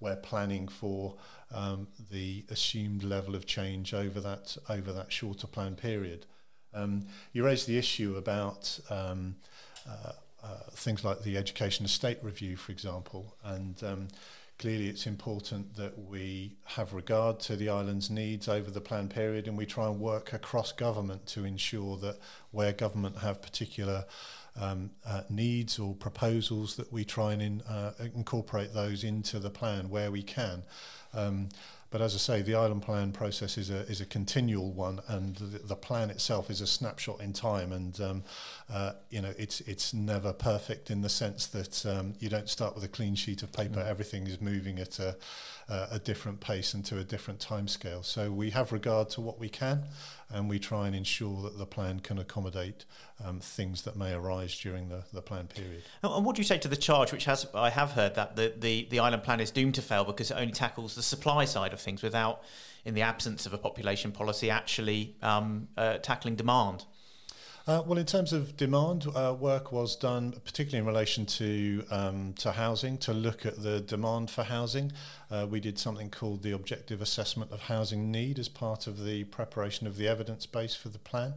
we're 0.02 0.16
planning 0.16 0.68
for 0.68 1.14
um, 1.54 1.86
the 2.10 2.44
assumed 2.50 3.02
level 3.02 3.34
of 3.34 3.46
change 3.46 3.94
over 3.94 4.20
that 4.20 4.56
over 4.68 4.92
that 4.92 5.12
shorter 5.12 5.46
plan 5.46 5.76
period. 5.76 6.26
Um, 6.74 7.06
you 7.32 7.44
raised 7.44 7.66
the 7.66 7.78
issue 7.78 8.16
about 8.16 8.80
um, 8.90 9.36
uh, 9.88 10.12
uh, 10.42 10.56
things 10.72 11.04
like 11.04 11.22
the 11.22 11.36
education 11.36 11.84
estate 11.84 12.18
review, 12.22 12.56
for 12.56 12.72
example, 12.72 13.36
and 13.44 13.82
um, 13.84 14.08
clearly 14.58 14.88
it's 14.88 15.06
important 15.06 15.76
that 15.76 15.98
we 15.98 16.56
have 16.64 16.94
regard 16.94 17.40
to 17.40 17.56
the 17.56 17.68
island's 17.68 18.10
needs 18.10 18.48
over 18.48 18.70
the 18.70 18.80
plan 18.80 19.08
period, 19.08 19.46
and 19.46 19.56
we 19.56 19.66
try 19.66 19.86
and 19.86 20.00
work 20.00 20.32
across 20.32 20.72
government 20.72 21.26
to 21.26 21.44
ensure 21.44 21.96
that 21.98 22.18
where 22.50 22.72
government 22.72 23.18
have 23.18 23.42
particular 23.42 24.04
um, 24.60 24.90
uh, 25.06 25.22
needs 25.30 25.78
or 25.78 25.94
proposals 25.94 26.76
that 26.76 26.92
we 26.92 27.04
try 27.04 27.32
and 27.32 27.42
in, 27.42 27.60
uh, 27.62 27.92
incorporate 28.14 28.74
those 28.74 29.04
into 29.04 29.38
the 29.38 29.50
plan 29.50 29.88
where 29.88 30.10
we 30.10 30.22
can. 30.22 30.62
Um, 31.14 31.48
but 31.92 32.00
as 32.00 32.14
I 32.14 32.18
say, 32.18 32.42
the 32.42 32.54
island 32.54 32.80
plan 32.80 33.12
process 33.12 33.58
is 33.58 33.68
a 33.68 33.80
is 33.80 34.00
a 34.00 34.06
continual 34.06 34.72
one, 34.72 35.00
and 35.08 35.36
the, 35.36 35.58
the 35.58 35.76
plan 35.76 36.08
itself 36.08 36.48
is 36.48 36.62
a 36.62 36.66
snapshot 36.66 37.20
in 37.20 37.34
time. 37.34 37.70
And 37.70 38.00
um, 38.00 38.24
uh, 38.72 38.92
you 39.10 39.20
know, 39.20 39.34
it's 39.38 39.60
it's 39.62 39.92
never 39.92 40.32
perfect 40.32 40.90
in 40.90 41.02
the 41.02 41.10
sense 41.10 41.46
that 41.48 41.84
um, 41.84 42.14
you 42.18 42.30
don't 42.30 42.48
start 42.48 42.74
with 42.74 42.82
a 42.82 42.88
clean 42.88 43.14
sheet 43.14 43.42
of 43.42 43.52
paper. 43.52 43.80
Mm. 43.80 43.86
Everything 43.86 44.26
is 44.26 44.40
moving 44.40 44.78
at 44.78 44.98
a, 44.98 45.16
uh, 45.72 45.86
a 45.90 45.98
different 45.98 46.38
pace 46.38 46.74
and 46.74 46.84
to 46.84 46.98
a 46.98 47.04
different 47.04 47.40
time 47.40 47.66
scale. 47.66 48.02
So 48.02 48.30
we 48.30 48.50
have 48.50 48.72
regard 48.72 49.08
to 49.10 49.22
what 49.22 49.40
we 49.40 49.48
can, 49.48 49.84
and 50.30 50.50
we 50.50 50.58
try 50.58 50.86
and 50.86 50.94
ensure 50.94 51.40
that 51.42 51.56
the 51.56 51.64
plan 51.64 52.00
can 52.00 52.18
accommodate 52.18 52.84
um, 53.24 53.40
things 53.40 53.82
that 53.82 53.96
may 53.96 54.12
arise 54.12 54.58
during 54.58 54.90
the, 54.90 55.04
the 55.14 55.22
plan 55.22 55.46
period. 55.46 55.82
And 56.02 56.26
what 56.26 56.36
do 56.36 56.40
you 56.40 56.44
say 56.44 56.58
to 56.58 56.68
the 56.68 56.76
charge, 56.76 57.10
which 57.10 57.24
has 57.24 57.46
I 57.54 57.70
have 57.70 57.92
heard 57.92 58.14
that 58.16 58.36
the, 58.36 58.52
the, 58.58 58.86
the 58.90 58.98
island 58.98 59.22
plan 59.22 59.40
is 59.40 59.50
doomed 59.50 59.74
to 59.76 59.82
fail 59.82 60.04
because 60.04 60.30
it 60.30 60.34
only 60.34 60.52
tackles 60.52 60.94
the 60.94 61.02
supply 61.02 61.46
side 61.46 61.72
of 61.72 61.80
things 61.80 62.02
without, 62.02 62.42
in 62.84 62.92
the 62.92 63.02
absence 63.02 63.46
of 63.46 63.54
a 63.54 63.58
population 63.58 64.12
policy, 64.12 64.50
actually 64.50 65.16
um, 65.22 65.68
uh, 65.78 65.96
tackling 65.98 66.36
demand? 66.36 66.84
Uh, 67.64 67.80
well, 67.86 67.96
in 67.96 68.06
terms 68.06 68.32
of 68.32 68.56
demand, 68.56 69.06
uh, 69.14 69.32
work 69.38 69.70
was 69.70 69.94
done, 69.94 70.32
particularly 70.44 70.80
in 70.80 70.84
relation 70.84 71.24
to 71.24 71.84
um, 71.92 72.32
to 72.36 72.50
housing, 72.50 72.98
to 72.98 73.12
look 73.12 73.46
at 73.46 73.62
the 73.62 73.80
demand 73.80 74.30
for 74.30 74.42
housing. 74.42 74.90
Uh, 75.30 75.46
we 75.48 75.60
did 75.60 75.78
something 75.78 76.10
called 76.10 76.42
the 76.42 76.50
objective 76.50 77.00
assessment 77.00 77.52
of 77.52 77.60
housing 77.60 78.10
need 78.10 78.40
as 78.40 78.48
part 78.48 78.88
of 78.88 79.04
the 79.04 79.22
preparation 79.24 79.86
of 79.86 79.96
the 79.96 80.08
evidence 80.08 80.44
base 80.44 80.74
for 80.74 80.88
the 80.88 80.98
plan, 80.98 81.34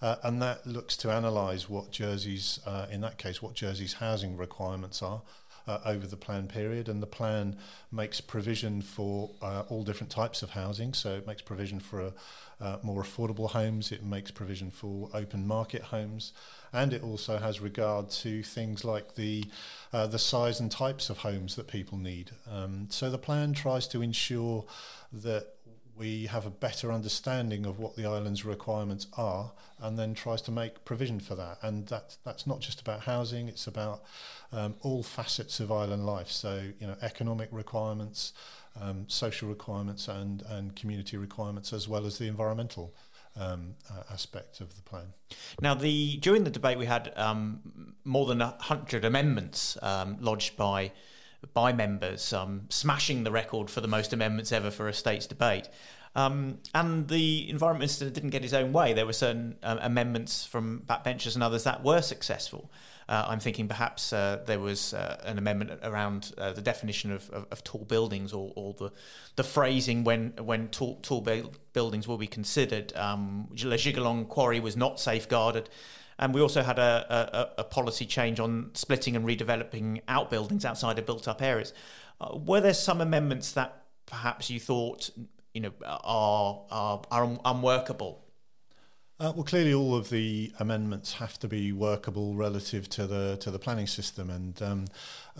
uh, 0.00 0.16
and 0.22 0.40
that 0.40 0.66
looks 0.66 0.96
to 0.96 1.14
analyse 1.14 1.68
what 1.68 1.90
Jersey's, 1.90 2.58
uh, 2.64 2.86
in 2.90 3.02
that 3.02 3.18
case, 3.18 3.42
what 3.42 3.52
Jersey's 3.52 3.94
housing 3.94 4.38
requirements 4.38 5.02
are. 5.02 5.20
Uh, 5.68 5.80
over 5.84 6.06
the 6.06 6.16
plan 6.16 6.46
period, 6.46 6.88
and 6.88 7.02
the 7.02 7.08
plan 7.08 7.56
makes 7.90 8.20
provision 8.20 8.80
for 8.80 9.30
uh, 9.42 9.64
all 9.68 9.82
different 9.82 10.12
types 10.12 10.40
of 10.40 10.50
housing. 10.50 10.94
So 10.94 11.16
it 11.16 11.26
makes 11.26 11.42
provision 11.42 11.80
for 11.80 12.00
a, 12.00 12.12
uh, 12.60 12.78
more 12.84 13.02
affordable 13.02 13.50
homes, 13.50 13.90
it 13.90 14.04
makes 14.04 14.30
provision 14.30 14.70
for 14.70 15.10
open 15.12 15.44
market 15.44 15.82
homes, 15.82 16.32
and 16.72 16.92
it 16.92 17.02
also 17.02 17.38
has 17.38 17.60
regard 17.60 18.10
to 18.10 18.44
things 18.44 18.84
like 18.84 19.16
the 19.16 19.44
uh, 19.92 20.06
the 20.06 20.20
size 20.20 20.60
and 20.60 20.70
types 20.70 21.10
of 21.10 21.18
homes 21.18 21.56
that 21.56 21.66
people 21.66 21.98
need. 21.98 22.30
Um, 22.48 22.86
so 22.88 23.10
the 23.10 23.18
plan 23.18 23.52
tries 23.52 23.88
to 23.88 24.02
ensure 24.02 24.66
that 25.12 25.55
we 25.96 26.26
have 26.26 26.46
a 26.46 26.50
better 26.50 26.92
understanding 26.92 27.64
of 27.64 27.78
what 27.78 27.96
the 27.96 28.04
island's 28.04 28.44
requirements 28.44 29.06
are 29.16 29.52
and 29.80 29.98
then 29.98 30.14
tries 30.14 30.42
to 30.42 30.50
make 30.50 30.84
provision 30.84 31.20
for 31.20 31.34
that 31.34 31.58
and 31.62 31.86
that 31.88 32.16
that's 32.24 32.46
not 32.46 32.60
just 32.60 32.80
about 32.80 33.00
housing 33.00 33.48
it's 33.48 33.66
about 33.66 34.02
um, 34.52 34.74
all 34.82 35.02
facets 35.02 35.60
of 35.60 35.72
island 35.72 36.04
life 36.04 36.30
so 36.30 36.68
you 36.78 36.86
know 36.86 36.96
economic 37.02 37.48
requirements 37.50 38.32
um, 38.80 39.04
social 39.08 39.48
requirements 39.48 40.08
and, 40.08 40.42
and 40.48 40.76
community 40.76 41.16
requirements 41.16 41.72
as 41.72 41.88
well 41.88 42.06
as 42.06 42.18
the 42.18 42.26
environmental 42.26 42.94
um, 43.38 43.74
uh, 43.90 44.02
aspect 44.10 44.60
of 44.60 44.74
the 44.76 44.82
plan. 44.82 45.12
Now, 45.60 45.74
the 45.74 46.16
during 46.16 46.44
the 46.44 46.50
debate, 46.50 46.78
we 46.78 46.86
had 46.86 47.12
um, 47.16 47.94
more 48.04 48.26
than 48.26 48.40
hundred 48.40 49.04
amendments 49.04 49.76
um, 49.82 50.16
lodged 50.20 50.56
by 50.56 50.92
by 51.54 51.72
members, 51.72 52.32
um, 52.32 52.62
smashing 52.68 53.24
the 53.24 53.30
record 53.30 53.70
for 53.70 53.80
the 53.80 53.88
most 53.88 54.12
amendments 54.12 54.52
ever 54.52 54.70
for 54.70 54.88
a 54.88 54.92
states 54.92 55.26
debate. 55.26 55.68
Um, 56.16 56.58
and 56.74 57.08
the 57.08 57.48
environment 57.50 57.80
minister 57.80 58.08
didn't 58.08 58.30
get 58.30 58.42
his 58.42 58.54
own 58.54 58.72
way. 58.72 58.94
There 58.94 59.04
were 59.04 59.12
certain 59.12 59.56
uh, 59.62 59.76
amendments 59.82 60.46
from 60.46 60.82
backbenchers 60.86 61.34
and 61.34 61.42
others 61.42 61.64
that 61.64 61.84
were 61.84 62.00
successful. 62.00 62.70
Uh, 63.08 63.26
I'm 63.28 63.38
thinking 63.38 63.68
perhaps 63.68 64.12
uh, 64.12 64.42
there 64.46 64.58
was 64.58 64.92
uh, 64.92 65.20
an 65.24 65.38
amendment 65.38 65.78
around 65.82 66.32
uh, 66.38 66.52
the 66.52 66.62
definition 66.62 67.12
of, 67.12 67.28
of, 67.30 67.46
of, 67.52 67.62
tall 67.62 67.84
buildings 67.84 68.32
or, 68.32 68.52
or, 68.56 68.74
the 68.74 68.90
the 69.36 69.44
phrasing 69.44 70.02
when 70.02 70.32
when 70.40 70.68
tall, 70.68 70.96
tall 71.02 71.24
buildings 71.72 72.08
will 72.08 72.18
be 72.18 72.26
considered. 72.26 72.96
Um, 72.96 73.48
La 73.62 73.76
Gigoulande 73.76 74.28
quarry 74.28 74.58
was 74.58 74.76
not 74.76 74.98
safeguarded. 74.98 75.68
And 76.18 76.32
we 76.32 76.40
also 76.40 76.62
had 76.62 76.78
a, 76.78 77.52
a, 77.58 77.60
a, 77.60 77.64
policy 77.64 78.06
change 78.06 78.40
on 78.40 78.70
splitting 78.72 79.16
and 79.16 79.26
redeveloping 79.26 80.00
outbuildings 80.08 80.64
outside 80.64 80.98
of 80.98 81.04
built 81.04 81.28
up 81.28 81.42
areas. 81.42 81.74
Uh, 82.20 82.36
were 82.36 82.60
there 82.60 82.72
some 82.74 83.02
amendments 83.02 83.52
that 83.52 83.82
perhaps 84.06 84.48
you 84.48 84.58
thought 84.58 85.10
you 85.52 85.60
know 85.60 85.72
are 85.84 86.62
are, 86.70 87.02
are 87.10 87.38
unworkable 87.44 88.26
uh, 89.18 89.32
well, 89.34 89.44
clearly, 89.44 89.72
all 89.72 89.94
of 89.94 90.10
the 90.10 90.52
amendments 90.60 91.14
have 91.14 91.38
to 91.38 91.48
be 91.48 91.72
workable 91.72 92.34
relative 92.34 92.86
to 92.90 93.06
the 93.06 93.38
to 93.40 93.50
the 93.50 93.58
planning 93.58 93.86
system, 93.86 94.28
and 94.28 94.60
um, 94.60 94.84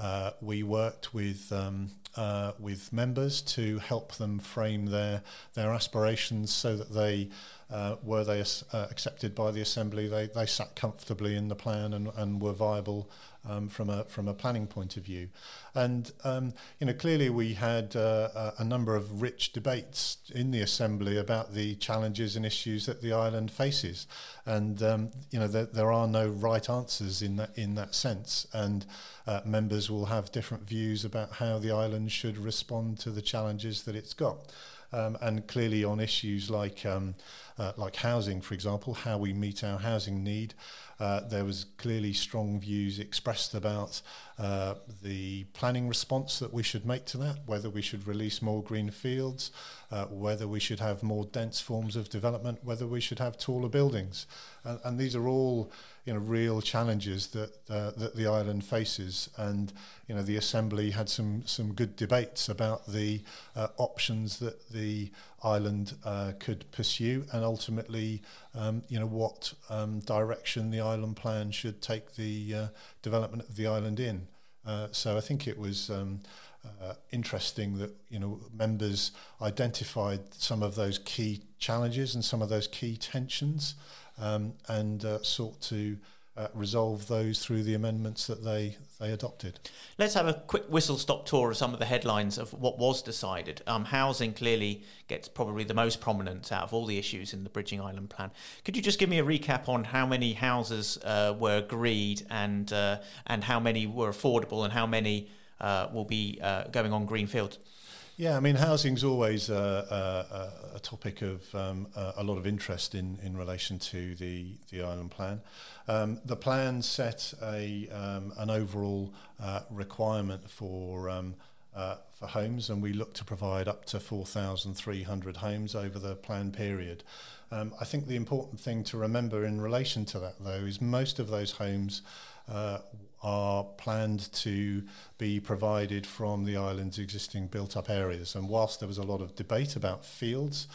uh, 0.00 0.30
we 0.40 0.62
worked 0.62 1.12
with 1.12 1.52
um, 1.52 1.90
uh, 2.16 2.52
with 2.59 2.90
members 2.90 3.42
to 3.42 3.78
help 3.78 4.14
them 4.14 4.38
frame 4.38 4.87
their 4.87 5.23
their 5.52 5.73
aspirations 5.73 6.50
so 6.50 6.75
that 6.75 6.95
they 6.95 7.28
uh, 7.70 7.96
were 8.02 8.25
they 8.25 8.40
uh, 8.40 8.87
accepted 8.90 9.35
by 9.35 9.50
the 9.50 9.61
assembly, 9.61 10.06
they 10.06 10.26
they 10.26 10.46
sat 10.46 10.76
comfortably 10.76 11.35
in 11.37 11.49
the 11.49 11.56
plan 11.56 11.92
and, 11.92 12.08
and 12.16 12.40
were 12.40 12.52
viable 12.52 13.11
um, 13.49 13.68
from 13.68 13.90
a 13.90 14.04
from 14.04 14.28
a 14.28 14.35
planning 14.35 14.66
point 14.66 14.96
of 14.96 15.04
view, 15.04 15.28
and 15.75 16.12
um, 16.25 16.52
you 16.78 16.87
know 16.87 16.92
clearly 16.92 17.28
we 17.28 17.54
had 17.54 17.96
uh, 17.96 18.52
a 18.58 18.64
number 18.64 18.94
of 18.94 19.20
rich 19.20 19.52
debates 19.52 20.18
in 20.32 20.50
the 20.50 20.61
assembly 20.61 21.16
about 21.16 21.54
the 21.54 21.75
challenges 21.76 22.37
and 22.37 22.46
issues 22.46 22.87
that 22.87 23.02
the 23.02 23.12
island 23.12 23.50
faces, 23.50 24.06
and 24.44 24.82
um, 24.82 25.11
you 25.30 25.38
know 25.38 25.49
there, 25.49 25.66
there 25.66 25.90
are 25.92 26.06
no 26.06 26.28
right 26.28 26.68
answers 26.70 27.20
in 27.20 27.37
that 27.37 27.50
in 27.56 27.75
that 27.75 27.94
sense, 27.94 28.46
and 28.52 28.87
uh, 29.26 29.40
members 29.44 29.90
will 29.90 30.06
have 30.06 30.30
different 30.30 30.68
views 30.68 31.04
about 31.04 31.32
how 31.32 31.58
the 31.58 31.73
island 31.73 32.12
should 32.12 32.38
respond 32.38 32.99
to 33.00 33.11
the 33.11 33.23
challenges 33.23 33.82
that 33.82 33.96
it's 33.96 34.14
got. 34.14 34.52
Um, 34.97 35.19
and 35.21 35.47
clearly 35.47 35.85
on 35.85 36.00
issues 36.00 36.49
like 36.49 36.87
um, 36.87 37.15
uh, 37.59 37.73
like 37.76 37.97
housing, 37.97 38.41
for 38.41 38.55
example, 38.55 38.95
how 38.95 39.19
we 39.19 39.33
meet 39.33 39.65
our 39.65 39.79
housing 39.79 40.23
need, 40.23 40.55
uh, 40.99 41.21
there 41.21 41.45
was 41.45 41.67
clearly 41.76 42.12
strong 42.12 42.59
views 42.61 42.99
expressed 42.99 43.55
about 43.55 44.00
uh, 44.38 44.75
the 45.03 45.45
planning 45.53 45.88
response 45.88 46.38
that 46.38 46.53
we 46.53 46.62
should 46.62 46.87
make 46.87 47.05
to 47.07 47.19
that, 47.19 47.38
whether 47.47 47.71
we 47.71 47.83
should 47.83 48.07
release 48.07 48.41
more 48.41 48.62
green 48.62 48.91
fields, 48.91 49.50
uh, 49.91 50.07
whether 50.07 50.47
we 50.49 50.61
should 50.61 50.81
have 50.81 51.03
more 51.03 51.25
dense 51.25 51.61
forms 51.61 51.97
of 51.97 52.09
development, 52.09 52.59
whether 52.62 52.87
we 52.87 53.00
should 53.00 53.19
have 53.19 53.38
taller 53.38 53.69
buildings. 53.69 54.26
And, 54.65 54.81
and 54.85 54.99
these 54.99 55.17
are 55.17 55.29
all 55.29 55.71
you 56.07 56.15
know, 56.15 56.21
real 56.21 56.63
challenges 56.63 57.27
that, 57.29 57.51
uh, 57.69 57.91
that 57.97 58.15
the 58.15 58.27
island 58.27 58.65
faces. 58.65 59.29
And 59.37 59.73
you 60.09 60.15
know, 60.15 60.23
the 60.23 60.37
Assembly 60.37 60.93
had 60.93 61.09
some, 61.09 61.43
some 61.45 61.75
good 61.75 61.97
debates 61.97 62.49
about 62.49 62.87
the 62.87 63.23
uh, 63.57 63.69
options 63.77 64.39
that 64.39 64.71
the 64.71 65.11
island 65.43 65.95
uh, 66.05 66.33
could 66.39 66.71
pursue 66.73 67.25
and 67.33 67.45
ultimately 67.45 68.23
um, 68.55 68.83
you 68.89 68.99
know 68.99 69.07
what 69.07 69.53
um, 69.69 70.01
direction 70.01 70.71
the 70.71 70.81
island 70.81 71.17
plan 71.17 71.51
should 71.51 71.81
take 71.83 72.15
the 72.15 72.55
uh, 72.55 72.67
development 73.03 73.49
of 73.49 73.57
the 73.57 73.67
island 73.67 74.01
in. 74.01 74.27
Uh, 74.65 74.89
so 74.91 75.17
I 75.17 75.21
think 75.21 75.47
it 75.47 75.59
was 75.59 75.91
um, 75.91 76.21
uh, 76.65 76.95
interesting 77.13 77.79
that 77.79 77.95
you 78.09 78.19
know 78.19 78.41
members 78.53 79.13
identified 79.41 80.21
some 80.35 80.63
of 80.63 80.75
those 80.75 80.99
key 80.99 81.43
challenges 81.59 82.15
and 82.15 82.25
some 82.25 82.43
of 82.43 82.49
those 82.49 82.67
key 82.67 82.97
tensions 82.97 83.75
um, 84.18 84.54
and 84.68 85.04
uh, 85.04 85.23
sought 85.23 85.61
to 85.62 85.96
uh, 86.37 86.49
resolve 86.54 87.08
those 87.08 87.38
through 87.38 87.62
the 87.62 87.75
amendments 87.75 88.26
that 88.26 88.44
they 88.44 88.76
they 89.00 89.11
adopted. 89.12 89.58
Let's 89.99 90.14
have 90.14 90.26
a 90.26 90.35
quick 90.35 90.64
whistle 90.68 90.96
stop 90.96 91.26
tour 91.26 91.50
of 91.50 91.56
some 91.56 91.73
of 91.73 91.78
the 91.78 91.85
headlines 91.85 92.38
of 92.38 92.52
what 92.52 92.78
was 92.78 93.02
decided. 93.02 93.62
Um, 93.66 93.87
housing 93.87 94.32
clearly 94.32 94.82
gets 95.08 95.28
probably 95.28 95.64
the 95.64 95.75
most 95.75 96.00
prominent 96.00 96.50
out 96.52 96.64
of 96.64 96.73
all 96.73 96.87
the 96.87 96.99
issues 96.99 97.32
in 97.32 97.44
the 97.44 97.50
Bridging 97.50 97.80
Island 97.80 98.11
Plan. 98.11 98.30
Could 98.64 98.76
you 98.76 98.82
just 98.82 98.99
give 98.99 99.08
me 99.08 99.18
a 99.18 99.25
recap 99.25 99.68
on 99.68 99.85
how 99.85 100.06
many 100.06 100.32
houses 100.32 100.99
uh, 101.04 101.35
were 101.38 101.58
agreed 101.58 102.26
and 102.30 102.73
uh, 102.73 102.99
and 103.26 103.44
how 103.44 103.61
many 103.61 103.87
were 103.87 104.11
affordable 104.11 104.64
and 104.64 104.73
how 104.73 104.87
many 104.87 105.28
uh, 105.61 105.88
will 105.92 106.04
be 106.04 106.38
uh, 106.42 106.64
going 106.64 106.92
on 106.92 107.06
greenfield? 107.06 107.58
Yeah, 108.18 108.35
I 108.35 108.40
mean, 108.40 108.56
housing's 108.56 109.04
always 109.04 109.50
a, 109.50 110.73
a, 110.73 110.76
a 110.76 110.78
topic 110.78 111.20
of 111.20 111.54
um, 111.54 111.87
a, 111.94 112.25
lot 112.25 112.38
of 112.38 112.46
interest 112.46 112.94
in, 112.94 113.18
in 113.23 113.37
relation 113.37 113.78
to 113.78 114.14
the, 114.14 114.54
the 114.70 114.80
island 114.80 115.11
plan. 115.11 115.42
Um, 115.87 116.23
the 116.25 116.35
plan 116.37 116.80
set 116.80 117.35
a, 117.42 117.87
um, 117.90 118.32
an 118.38 118.49
overall 118.49 119.12
uh, 119.38 119.61
requirement 119.70 120.49
for, 120.49 121.11
um, 121.11 121.35
uh, 121.75 121.96
for 122.18 122.26
homes, 122.26 122.70
and 122.70 122.82
we 122.82 122.94
look 122.94 123.12
to 123.14 123.25
provide 123.25 123.68
up 123.68 123.85
to 123.87 124.00
4,300 124.00 125.37
homes 125.37 125.75
over 125.75 125.99
the 125.99 126.14
plan 126.14 126.52
period. 126.52 127.04
Um, 127.52 127.75
I 127.78 127.85
think 127.85 128.06
the 128.06 128.16
important 128.16 128.58
thing 128.58 128.82
to 128.85 128.96
remember 128.96 129.44
in 129.44 129.61
relation 129.61 130.06
to 130.06 130.18
that, 130.20 130.37
though, 130.40 130.64
is 130.64 130.80
most 130.80 131.18
of 131.18 131.28
those 131.28 131.52
homes 131.52 132.00
uh, 132.49 132.79
are 133.23 133.65
planned 133.76 134.33
to 134.33 134.83
be 135.19 135.41
provided 135.41 136.07
from 136.07 136.45
the 136.45 136.57
island's 136.57 136.99
existing 136.99 137.49
built 137.49 137.76
up 137.76 137.91
areas. 137.91 138.35
And 138.35 138.49
whilst 138.49 138.81
there 138.81 138.88
was 138.88 138.99
a 138.99 139.03
lot 139.03 139.21
of 139.21 139.35
debate 139.35 139.75
about 139.75 140.05
fields, 140.05 140.69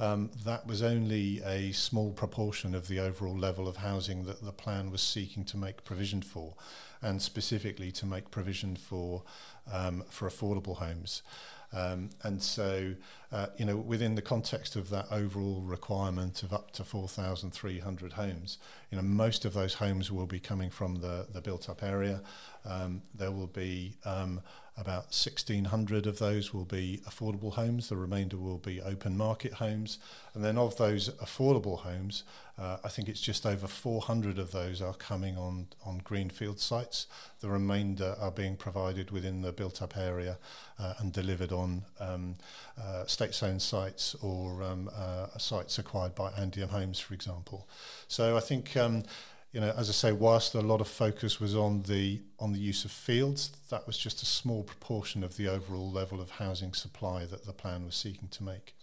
um, 0.00 0.30
that 0.44 0.66
was 0.66 0.80
only 0.80 1.42
a 1.44 1.72
small 1.72 2.12
proportion 2.12 2.74
of 2.74 2.86
the 2.86 3.00
overall 3.00 3.36
level 3.36 3.66
of 3.66 3.78
housing 3.78 4.24
that 4.24 4.44
the 4.44 4.52
plan 4.52 4.90
was 4.90 5.02
seeking 5.02 5.44
to 5.46 5.56
make 5.56 5.84
provision 5.84 6.22
for, 6.22 6.54
and 7.02 7.20
specifically 7.20 7.90
to 7.92 8.06
make 8.06 8.30
provision 8.30 8.76
for 8.76 9.24
um, 9.70 10.04
for 10.08 10.28
affordable 10.28 10.76
homes. 10.76 11.22
Um, 11.72 12.10
and 12.22 12.42
so, 12.42 12.94
uh, 13.30 13.46
you 13.58 13.64
know, 13.64 13.76
within 13.76 14.14
the 14.14 14.22
context 14.22 14.74
of 14.74 14.88
that 14.90 15.06
overall 15.10 15.60
requirement 15.60 16.42
of 16.42 16.52
up 16.52 16.70
to 16.72 16.84
4,300 16.84 18.12
homes, 18.14 18.58
you 18.90 18.96
know, 18.96 19.02
most 19.02 19.44
of 19.44 19.52
those 19.52 19.74
homes 19.74 20.10
will 20.10 20.26
be 20.26 20.40
coming 20.40 20.70
from 20.70 20.96
the, 20.96 21.26
the 21.32 21.40
built 21.40 21.68
up 21.68 21.82
area. 21.82 22.22
Um, 22.64 23.02
there 23.14 23.32
will 23.32 23.46
be 23.46 23.96
um, 24.04 24.40
about 24.78 25.06
1,600 25.06 26.06
of 26.06 26.18
those 26.18 26.54
will 26.54 26.64
be 26.64 27.00
affordable 27.04 27.52
homes. 27.52 27.88
The 27.88 27.96
remainder 27.96 28.36
will 28.36 28.58
be 28.58 28.80
open 28.80 29.16
market 29.16 29.54
homes. 29.54 29.98
And 30.34 30.44
then 30.44 30.56
of 30.56 30.76
those 30.76 31.08
affordable 31.16 31.80
homes, 31.80 32.22
uh, 32.56 32.78
I 32.84 32.88
think 32.88 33.08
it's 33.08 33.20
just 33.20 33.44
over 33.44 33.66
400 33.66 34.38
of 34.38 34.52
those 34.52 34.80
are 34.80 34.94
coming 34.94 35.36
on, 35.36 35.66
on 35.84 35.98
greenfield 35.98 36.60
sites. 36.60 37.06
The 37.40 37.48
remainder 37.48 38.14
are 38.20 38.30
being 38.30 38.56
provided 38.56 39.10
within 39.10 39.42
the 39.42 39.52
built 39.52 39.82
up 39.82 39.96
area 39.96 40.38
uh, 40.78 40.94
and 40.98 41.12
delivered 41.12 41.52
on 41.52 41.82
um, 41.98 42.36
uh, 42.80 43.04
state 43.06 43.42
owned 43.42 43.62
sites 43.62 44.14
or 44.22 44.62
um, 44.62 44.90
uh, 44.94 45.36
sites 45.38 45.78
acquired 45.78 46.14
by 46.14 46.30
Andium 46.30 46.68
Homes, 46.68 47.00
for 47.00 47.14
example. 47.14 47.68
So 48.06 48.36
I 48.36 48.40
think. 48.40 48.76
Um, 48.76 49.02
you 49.52 49.60
know, 49.60 49.72
as 49.76 49.88
I 49.88 49.92
say, 49.92 50.12
whilst 50.12 50.54
a 50.54 50.60
lot 50.60 50.80
of 50.80 50.88
focus 50.88 51.40
was 51.40 51.56
on 51.56 51.82
the 51.82 52.20
on 52.38 52.52
the 52.52 52.58
use 52.58 52.84
of 52.84 52.90
fields, 52.90 53.52
that 53.70 53.86
was 53.86 53.96
just 53.96 54.22
a 54.22 54.26
small 54.26 54.62
proportion 54.62 55.24
of 55.24 55.36
the 55.36 55.48
overall 55.48 55.90
level 55.90 56.20
of 56.20 56.30
housing 56.32 56.74
supply 56.74 57.24
that 57.24 57.46
the 57.46 57.52
plan 57.52 57.84
was 57.84 57.94
seeking 57.94 58.28
to 58.28 58.42
make. 58.42 58.74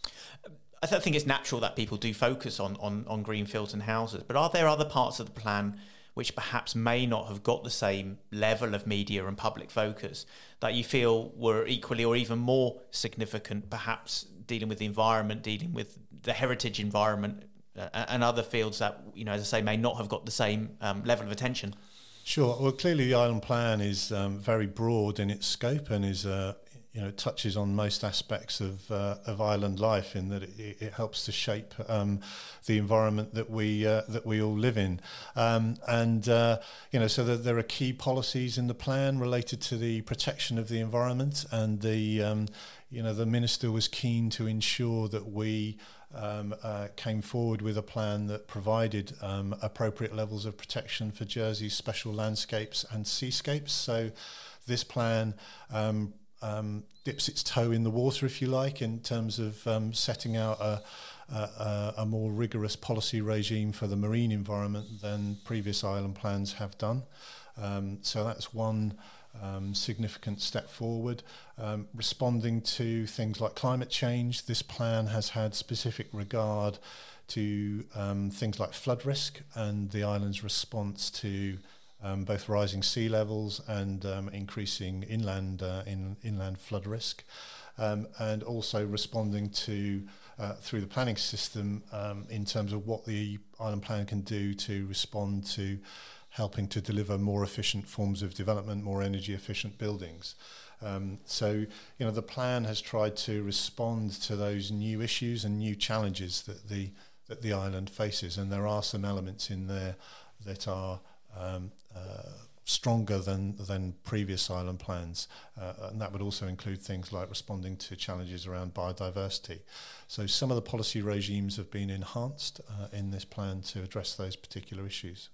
I 0.82 0.88
think 0.88 1.16
it's 1.16 1.26
natural 1.26 1.62
that 1.62 1.76
people 1.76 1.98
do 1.98 2.14
focus 2.14 2.60
on, 2.60 2.78
on, 2.80 3.06
on 3.08 3.24
green 3.24 3.46
fields 3.46 3.74
and 3.74 3.82
houses, 3.82 4.24
but 4.28 4.36
are 4.36 4.50
there 4.50 4.68
other 4.68 4.86
parts 4.86 5.20
of 5.20 5.26
the 5.26 5.40
plan 5.40 5.80
which 6.14 6.36
perhaps 6.36 6.76
may 6.76 7.06
not 7.06 7.28
have 7.28 7.44
got 7.44 7.64
the 7.64 7.70
same 7.70 8.18
level 8.32 8.74
of 8.74 8.88
media 8.88 9.26
and 9.26 9.38
public 9.38 9.70
focus 9.70 10.26
that 10.62 10.74
you 10.74 10.84
feel 10.84 11.32
were 11.36 11.66
equally 11.66 12.06
or 12.06 12.16
even 12.16 12.40
more 12.40 12.80
significant, 12.92 13.70
perhaps 13.70 14.26
dealing 14.48 14.70
with 14.70 14.78
the 14.78 14.86
environment, 14.86 15.44
dealing 15.44 15.74
with 15.74 15.98
the 16.22 16.34
heritage 16.34 16.80
environment 16.80 17.44
and 17.76 18.24
other 18.24 18.44
fields 18.44 18.80
that, 18.80 19.02
you 19.14 19.26
know, 19.26 19.34
as 19.34 19.42
I 19.42 19.60
say, 19.60 19.62
may 19.62 19.78
not 19.78 19.98
have 19.98 20.10
got 20.10 20.26
the 20.26 20.32
same 20.32 20.78
um, 20.82 21.04
level 21.04 21.26
of 21.26 21.32
attention? 21.32 21.76
Sure. 22.24 22.58
Well, 22.60 22.72
clearly 22.72 23.06
the 23.06 23.14
island 23.14 23.44
plan 23.44 23.82
is 23.82 24.12
um, 24.12 24.40
very 24.40 24.66
broad 24.66 25.20
in 25.20 25.30
its 25.30 25.46
scope 25.46 25.92
and 25.92 26.04
is, 26.04 26.26
uh, 26.26 26.54
you 26.92 27.02
know, 27.02 27.12
touches 27.12 27.56
on 27.56 27.76
most 27.76 28.04
aspects 28.04 28.62
of 28.62 28.90
uh, 28.90 29.18
of 29.28 29.42
island 29.42 29.80
life 29.80 30.16
in 30.16 30.30
that 30.30 30.42
it, 30.42 30.82
it 30.82 30.94
helps 30.94 31.26
to 31.26 31.32
shape 31.32 31.74
um, 31.88 32.22
the 32.66 32.78
environment 32.78 33.34
that 33.34 33.52
we 33.52 33.86
uh, 33.86 34.02
that 34.08 34.26
we 34.26 34.42
all 34.42 34.58
live 34.58 34.78
in, 34.78 35.02
um, 35.36 35.76
and 35.88 36.30
uh, 36.30 36.58
you 36.92 37.00
know, 37.00 37.08
so 37.08 37.26
that 37.26 37.44
there 37.44 37.58
are 37.58 37.64
key 37.64 37.92
policies 37.92 38.58
in 38.58 38.68
the 38.68 38.74
plan 38.74 39.20
related 39.20 39.62
to 39.62 39.78
the 39.78 40.02
protection 40.02 40.58
of 40.58 40.70
the 40.70 40.80
environment, 40.80 41.46
and 41.52 41.82
the 41.82 42.24
um, 42.24 42.48
you 42.90 43.04
know 43.04 43.14
the 43.14 43.26
minister 43.26 43.72
was 43.72 43.90
keen 43.90 44.30
to 44.30 44.48
ensure 44.48 45.10
that 45.10 45.28
we 45.32 45.78
um, 46.16 46.56
uh, 46.64 46.88
came 46.96 47.22
forward 47.22 47.62
with 47.62 47.78
a 47.78 47.82
plan 47.82 48.28
that 48.28 48.48
provided 48.48 49.14
um, 49.22 49.56
appropriate 49.62 50.16
levels 50.16 50.46
of 50.46 50.58
protection 50.58 51.12
for 51.12 51.26
Jersey's 51.26 51.74
special 51.74 52.14
landscapes 52.14 52.86
and 52.92 53.06
seascapes. 53.06 53.74
So 53.74 54.12
this 54.68 54.84
plan 54.84 55.36
um, 55.72 56.14
um, 56.42 56.84
dips 57.04 57.28
its 57.30 57.44
toe 57.44 57.72
in 57.72 57.84
the 57.84 57.90
water, 57.90 58.26
if 58.26 58.42
you 58.42 58.48
like, 58.48 58.82
in 58.82 59.00
terms 59.00 59.40
of 59.40 59.66
um, 59.68 59.94
setting 59.94 60.36
out 60.38 60.60
a, 60.60 60.82
a, 61.32 61.94
a, 61.98 62.06
more 62.06 62.32
rigorous 62.32 62.76
policy 62.76 63.22
regime 63.22 63.72
for 63.72 63.88
the 63.88 63.96
marine 63.96 64.32
environment 64.32 65.02
than 65.02 65.38
previous 65.44 65.84
island 65.84 66.16
plans 66.16 66.54
have 66.54 66.78
done. 66.78 67.04
Um, 67.58 68.00
so 68.02 68.24
that's 68.24 68.54
one 68.54 68.96
um, 69.42 69.74
significant 69.74 70.42
step 70.42 70.70
forward. 70.70 71.24
Um, 71.58 71.88
responding 71.94 72.62
to 72.62 73.06
things 73.08 73.40
like 73.40 73.56
climate 73.56 73.90
change, 73.90 74.46
this 74.46 74.62
plan 74.62 75.08
has 75.08 75.30
had 75.30 75.56
specific 75.56 76.08
regard 76.12 76.80
to 77.28 77.86
um, 77.96 78.30
things 78.30 78.60
like 78.60 78.74
flood 78.74 79.06
risk 79.06 79.42
and 79.56 79.90
the 79.92 80.04
island's 80.04 80.44
response 80.44 81.10
to 81.10 81.58
um, 82.04 82.24
both 82.24 82.48
rising 82.48 82.84
sea 82.84 83.10
levels 83.10 83.62
and 83.68 84.06
um, 84.06 84.30
increasing 84.30 85.04
inland 85.04 85.64
uh, 85.64 85.82
in, 85.88 86.18
inland 86.24 86.60
flood 86.60 86.86
risk, 86.86 87.24
um, 87.78 88.08
and 88.20 88.44
also 88.44 88.86
responding 88.86 89.50
to 89.50 90.04
uh, 90.38 90.54
through 90.56 90.82
the 90.82 90.88
planning 90.88 91.16
system 91.16 91.82
in 92.30 92.44
terms 92.44 92.74
of 92.74 92.86
what 92.86 93.06
the 93.06 93.40
island 93.60 93.82
plan 93.82 94.06
can 94.06 94.20
do 94.22 94.54
to 94.54 94.86
respond 94.88 95.46
to 95.46 95.80
helping 96.36 96.68
to 96.68 96.82
deliver 96.82 97.18
more 97.18 97.44
efficient 97.44 97.88
forms 97.88 98.22
of 98.22 98.34
development, 98.34 98.84
more 98.84 99.02
energy 99.02 99.34
efficient 99.34 99.78
buildings. 99.78 100.36
Um, 100.82 101.20
so, 101.24 101.52
you 101.98 102.06
know, 102.06 102.12
the 102.12 102.22
plan 102.22 102.66
has 102.66 102.82
tried 102.82 103.16
to 103.18 103.42
respond 103.44 104.12
to 104.24 104.36
those 104.36 104.70
new 104.70 105.02
issues 105.02 105.46
and 105.46 105.58
new 105.58 105.76
challenges 105.76 106.42
that 106.44 106.68
the 106.68 106.92
that 107.28 107.42
the 107.42 107.54
island 107.54 107.90
faces, 107.90 108.38
and 108.38 108.52
there 108.52 108.68
are 108.68 108.84
some 108.84 109.04
elements 109.04 109.50
in 109.50 109.68
there 109.68 109.96
that 110.46 110.68
are 110.68 111.00
um, 111.40 111.72
uh, 111.96 112.34
stronger 112.66 113.18
than 113.18 113.56
than 113.56 113.96
previous 114.04 114.52
island 114.52 114.80
plans, 114.80 115.30
uh, 115.60 115.90
and 115.90 116.02
that 116.02 116.12
would 116.12 116.22
also 116.22 116.48
include 116.48 116.82
things 116.82 117.14
like 117.14 117.30
responding 117.30 117.78
to 117.78 117.96
challenges 117.96 118.46
around 118.46 118.74
biodiversity. 118.74 119.60
So 120.08 120.28
some 120.28 120.52
of 120.52 120.56
the 120.56 120.70
policy 120.70 121.02
regimes 121.02 121.56
have 121.56 121.72
been 121.72 121.90
enhanced 121.90 122.60
uh, 122.70 122.88
in 122.92 123.12
this 123.12 123.26
plan 123.26 123.62
to 123.62 123.84
address 123.84 124.16
those 124.16 124.36
particular 124.36 124.86
issues. 124.86 125.30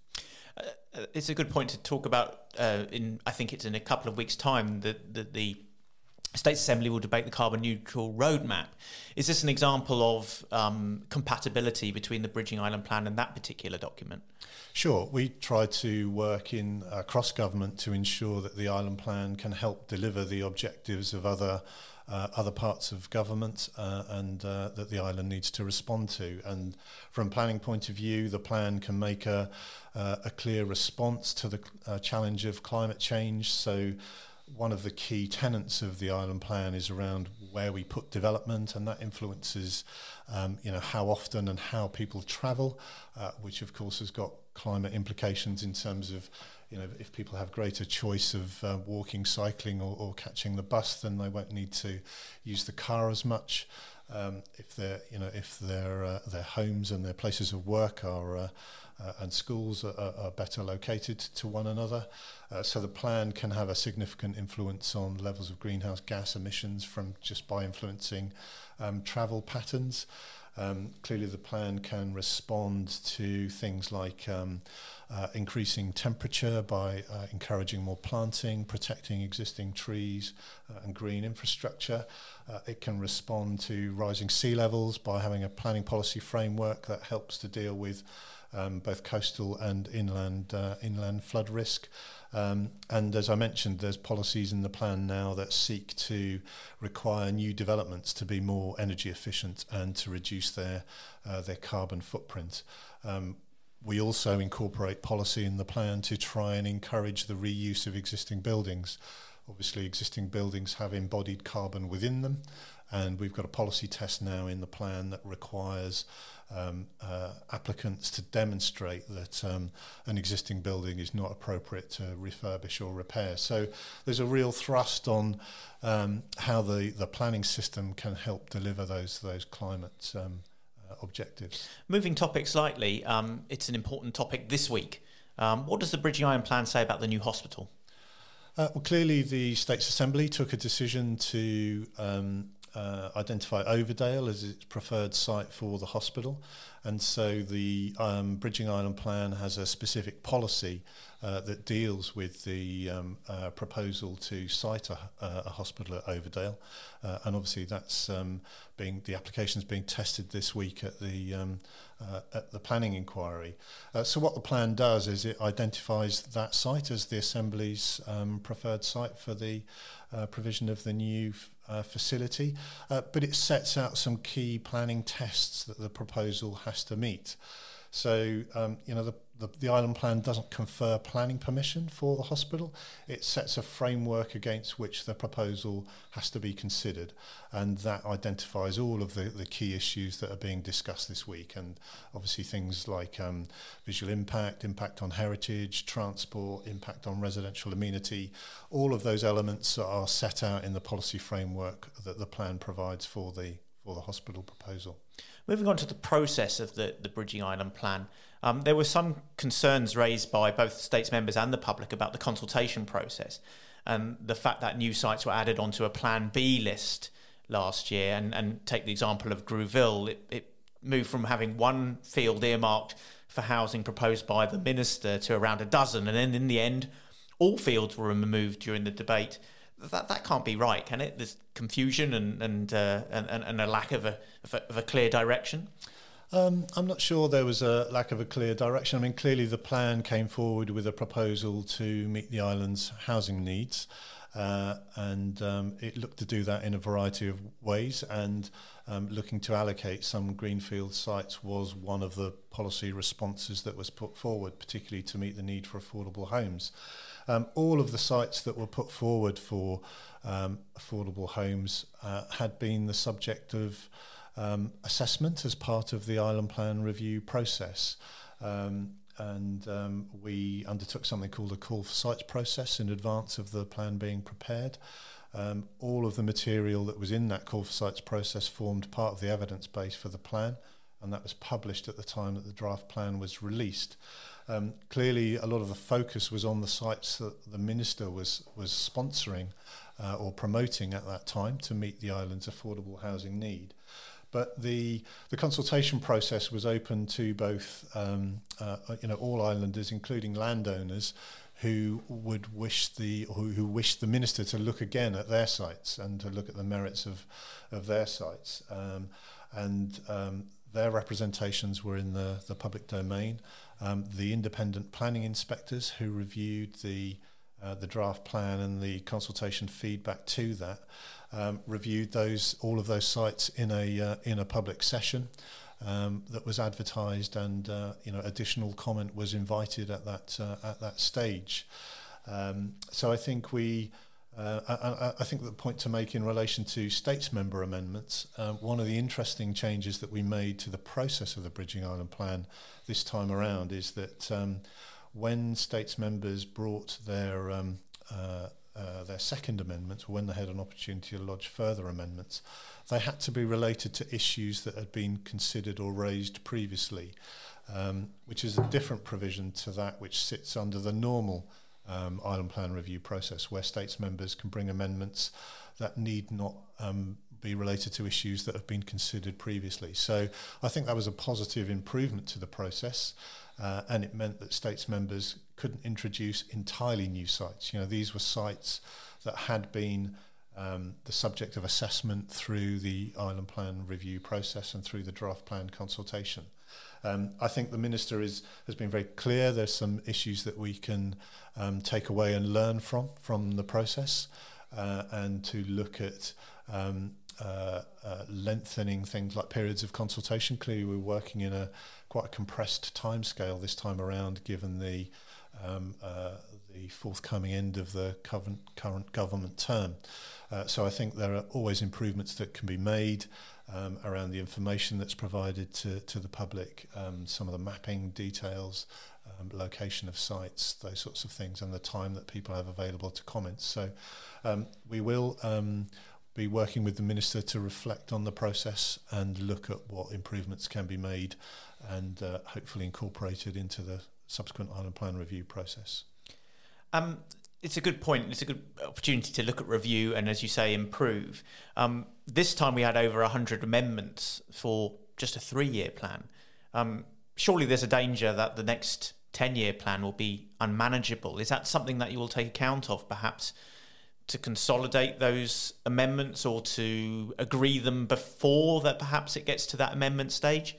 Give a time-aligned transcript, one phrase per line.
[0.57, 0.61] Uh,
[0.95, 2.37] uh it's a good point to talk about.
[2.57, 5.57] Uh, in I think it's in a couple of weeks' time that the, the
[6.33, 8.67] States Assembly will debate the carbon neutral roadmap.
[9.15, 13.77] Is this an example of um, compatibility between the Bridging Island Plan and that particular
[13.77, 14.21] document?
[14.73, 15.09] Sure.
[15.11, 19.51] We try to work in uh, cross government to ensure that the Island Plan can
[19.51, 21.61] help deliver the objectives of other.
[22.09, 26.41] Uh, other parts of government uh, and uh, that the island needs to respond to.
[26.43, 26.75] And
[27.09, 29.49] from a planning point of view, the plan can make a,
[29.95, 33.53] uh, a clear response to the uh, challenge of climate change.
[33.53, 33.93] So
[34.55, 38.75] one of the key tenets of the island plan is around where we put development,
[38.75, 39.83] and that influences,
[40.33, 42.79] um, you know, how often and how people travel,
[43.17, 46.29] uh, which of course has got climate implications in terms of,
[46.69, 50.63] you know, if people have greater choice of uh, walking, cycling, or, or catching the
[50.63, 51.99] bus, then they won't need to
[52.43, 53.67] use the car as much.
[54.13, 58.03] Um, if their, you know, if their uh, their homes and their places of work
[58.03, 58.51] are
[59.01, 62.05] uh, and schools are, are, better located to one another.
[62.51, 66.83] Uh, so the plan can have a significant influence on levels of greenhouse gas emissions
[66.83, 68.31] from just by influencing
[68.79, 70.05] um, travel patterns.
[70.57, 74.61] Um, clearly, the plan can respond to things like um,
[75.09, 80.33] uh, increasing temperature by uh, encouraging more planting, protecting existing trees
[80.69, 82.05] uh, and green infrastructure.
[82.51, 87.03] Uh, it can respond to rising sea levels by having a planning policy framework that
[87.03, 88.03] helps to deal with
[88.53, 91.87] um, both coastal and inland uh, inland flood risk.
[92.33, 96.39] Um, and as I mentioned, there's policies in the plan now that seek to
[96.79, 100.83] require new developments to be more energy efficient and to reduce their
[101.25, 102.63] uh, their carbon footprint.
[103.03, 103.37] Um,
[103.83, 108.41] we also incorporate policy in the plan to try and encourage the reuse of existing
[108.41, 108.97] buildings.
[109.49, 112.43] Obviously, existing buildings have embodied carbon within them,
[112.91, 116.05] and we've got a policy test now in the plan that requires
[116.55, 119.71] um, uh, applicants to demonstrate that um,
[120.05, 123.37] an existing building is not appropriate to refurbish or repair.
[123.37, 123.67] So
[124.05, 125.39] there's a real thrust on
[125.83, 130.39] um, how the, the planning system can help deliver those those climate um,
[130.89, 131.69] uh, objectives.
[131.87, 135.03] Moving topic slightly, um, it's an important topic this week.
[135.37, 137.69] Um, what does the Bridging Island plan say about the new hospital?
[138.57, 144.43] Uh, well, clearly the States Assembly took a decision to um, uh, identify Overdale as
[144.43, 146.41] its preferred site for the hospital.
[146.83, 150.81] And so the um, Bridging Island Plan has a specific policy
[151.21, 156.57] uh, that deals with the um, uh, proposal to site a, a, hospital at Overdale.
[157.03, 158.41] Uh, and obviously that's um,
[158.77, 161.59] being, the application is being tested this week at the, um,
[162.01, 163.55] uh, at the planning inquiry.
[163.93, 168.39] Uh, so what the plan does is it identifies that site as the Assembly's um,
[168.39, 169.61] preferred site for the
[170.27, 171.33] provision of the new
[171.67, 172.55] uh, facility,
[172.89, 177.35] uh, but it sets out some key planning tests that the proposal has to meet.
[177.91, 182.23] So, um, you know, the, the, the, island plan doesn't confer planning permission for the
[182.23, 182.73] hospital.
[183.07, 187.11] It sets a framework against which the proposal has to be considered.
[187.51, 191.55] And that identifies all of the, the key issues that are being discussed this week.
[191.55, 191.79] And
[192.13, 193.47] obviously, things like um,
[193.85, 198.31] visual impact, impact on heritage, transport, impact on residential amenity,
[198.69, 203.05] all of those elements are set out in the policy framework that the plan provides
[203.05, 204.99] for the, for the hospital proposal.
[205.47, 208.07] Moving on to the process of the, the Bridging Island Plan,
[208.43, 212.17] um, there were some concerns raised by both states members and the public about the
[212.17, 213.39] consultation process
[213.85, 217.09] and the fact that new sites were added onto a Plan B list
[217.49, 218.15] last year.
[218.15, 222.95] And, and take the example of Grouville, it, it moved from having one field earmarked
[223.27, 226.89] for housing proposed by the minister to around a dozen, and then in the end,
[227.39, 229.39] all fields were removed during the debate.
[229.79, 231.17] That that can't be right, can it?
[231.17, 234.81] There's confusion and and uh, and, and a lack of a, of a, of a
[234.81, 235.69] clear direction.
[236.33, 238.97] Um, I'm not sure there was a lack of a clear direction.
[238.97, 243.43] I mean, clearly the plan came forward with a proposal to meet the island's housing
[243.43, 243.87] needs.
[244.33, 248.03] Uh, and um, it looked to do that in a variety of ways.
[248.09, 248.49] And
[248.87, 253.89] um, looking to allocate some greenfield sites was one of the policy responses that was
[253.89, 256.71] put forward, particularly to meet the need for affordable homes.
[257.27, 259.81] Um, all of the sites that were put forward for
[260.23, 263.89] um, affordable homes uh, had been the subject of
[264.37, 267.97] um, assessment as part of the Island Plan review process.
[268.41, 273.51] Um, and um, we undertook something called a call for sites process in advance of
[273.51, 274.77] the plan being prepared.
[275.33, 279.13] Um, all of the material that was in that call for sites process formed part
[279.13, 280.57] of the evidence base for the plan,
[281.01, 283.95] and that was published at the time that the draft plan was released.
[284.47, 288.43] Um, clearly, a lot of the focus was on the sites that the minister was
[288.55, 289.47] was sponsoring
[289.99, 293.73] uh, or promoting at that time to meet the island's affordable housing need.
[294.31, 299.91] But the the consultation process was open to both um, uh, you know all islanders,
[299.91, 301.13] including landowners,
[301.61, 305.97] who would wish the who, who wish the minister to look again at their sites
[305.97, 307.25] and to look at the merits of
[307.71, 308.63] of their sites.
[308.69, 309.09] Um,
[309.53, 313.39] and um, their representations were in the, the public domain.
[313.79, 317.17] Um, the independent planning inspectors who reviewed the
[317.63, 320.79] uh, the draft plan and the consultation feedback to that
[321.33, 325.29] um, reviewed those all of those sites in a uh, in a public session
[325.85, 330.55] um, that was advertised, and uh, you know additional comment was invited at that uh,
[330.63, 331.67] at that stage.
[332.27, 333.91] Um, so I think we.
[334.37, 338.55] Uh, I, I, think the point to make in relation to states member amendments, um,
[338.61, 342.11] one of the interesting changes that we made to the process of the Bridging Island
[342.11, 342.47] Plan
[342.87, 344.61] this time around is that um,
[345.13, 347.79] when states members brought their um,
[348.11, 352.41] uh, uh, their second amendments, when they had an opportunity to lodge further amendments,
[352.89, 357.11] they had to be related to issues that had been considered or raised previously,
[357.73, 361.45] um, which is a different provision to that which sits under the normal
[361.87, 365.31] um, island plan review process, where states members can bring amendments
[365.77, 369.93] that need not um, be related to issues that have been considered previously.
[369.93, 370.29] So
[370.63, 373.13] I think that was a positive improvement to the process
[373.61, 377.73] uh, and it meant that states members couldn't introduce entirely new sites.
[377.73, 378.81] You know, these were sites
[379.23, 380.15] that had been
[380.57, 385.45] um, the subject of assessment through the island plan review process and through the draft
[385.45, 386.43] plan consultation.
[387.03, 389.51] Um, I think the minister is has been very clear.
[389.51, 391.15] There's some issues that we can
[391.55, 394.27] um, take away and learn from from the process,
[394.75, 396.33] uh, and to look at
[396.71, 400.57] um, uh, uh, lengthening things like periods of consultation.
[400.57, 401.69] Clearly, we're working in a
[402.11, 405.07] quite a compressed timescale this time around, given the
[405.63, 406.31] um, uh,
[406.73, 409.95] the forthcoming end of the current, current government term.
[410.51, 413.27] Uh, so I think there are always improvements that can be made
[413.73, 418.09] um, around the information that's provided to, to the public, um, some of the mapping
[418.09, 418.87] details,
[419.39, 423.09] um, location of sites, those sorts of things, and the time that people have available
[423.11, 423.61] to comment.
[423.61, 423.89] So
[424.43, 425.87] um, we will um,
[426.33, 430.67] be working with the minister to reflect on the process and look at what improvements
[430.67, 431.35] can be made
[431.89, 436.05] and uh, hopefully incorporated into the subsequent island plan review process.
[436.93, 437.17] Um,
[437.61, 438.31] it's a good point.
[438.31, 441.43] It's a good opportunity to look at review and, as you say, improve.
[441.77, 446.23] Um, this time we had over 100 amendments for just a three year plan.
[446.73, 451.37] Um, surely there's a danger that the next 10 year plan will be unmanageable.
[451.37, 453.53] Is that something that you will take account of, perhaps?
[454.31, 459.91] to consolidate those amendments or to agree them before that perhaps it gets to that
[459.91, 460.77] amendment stage?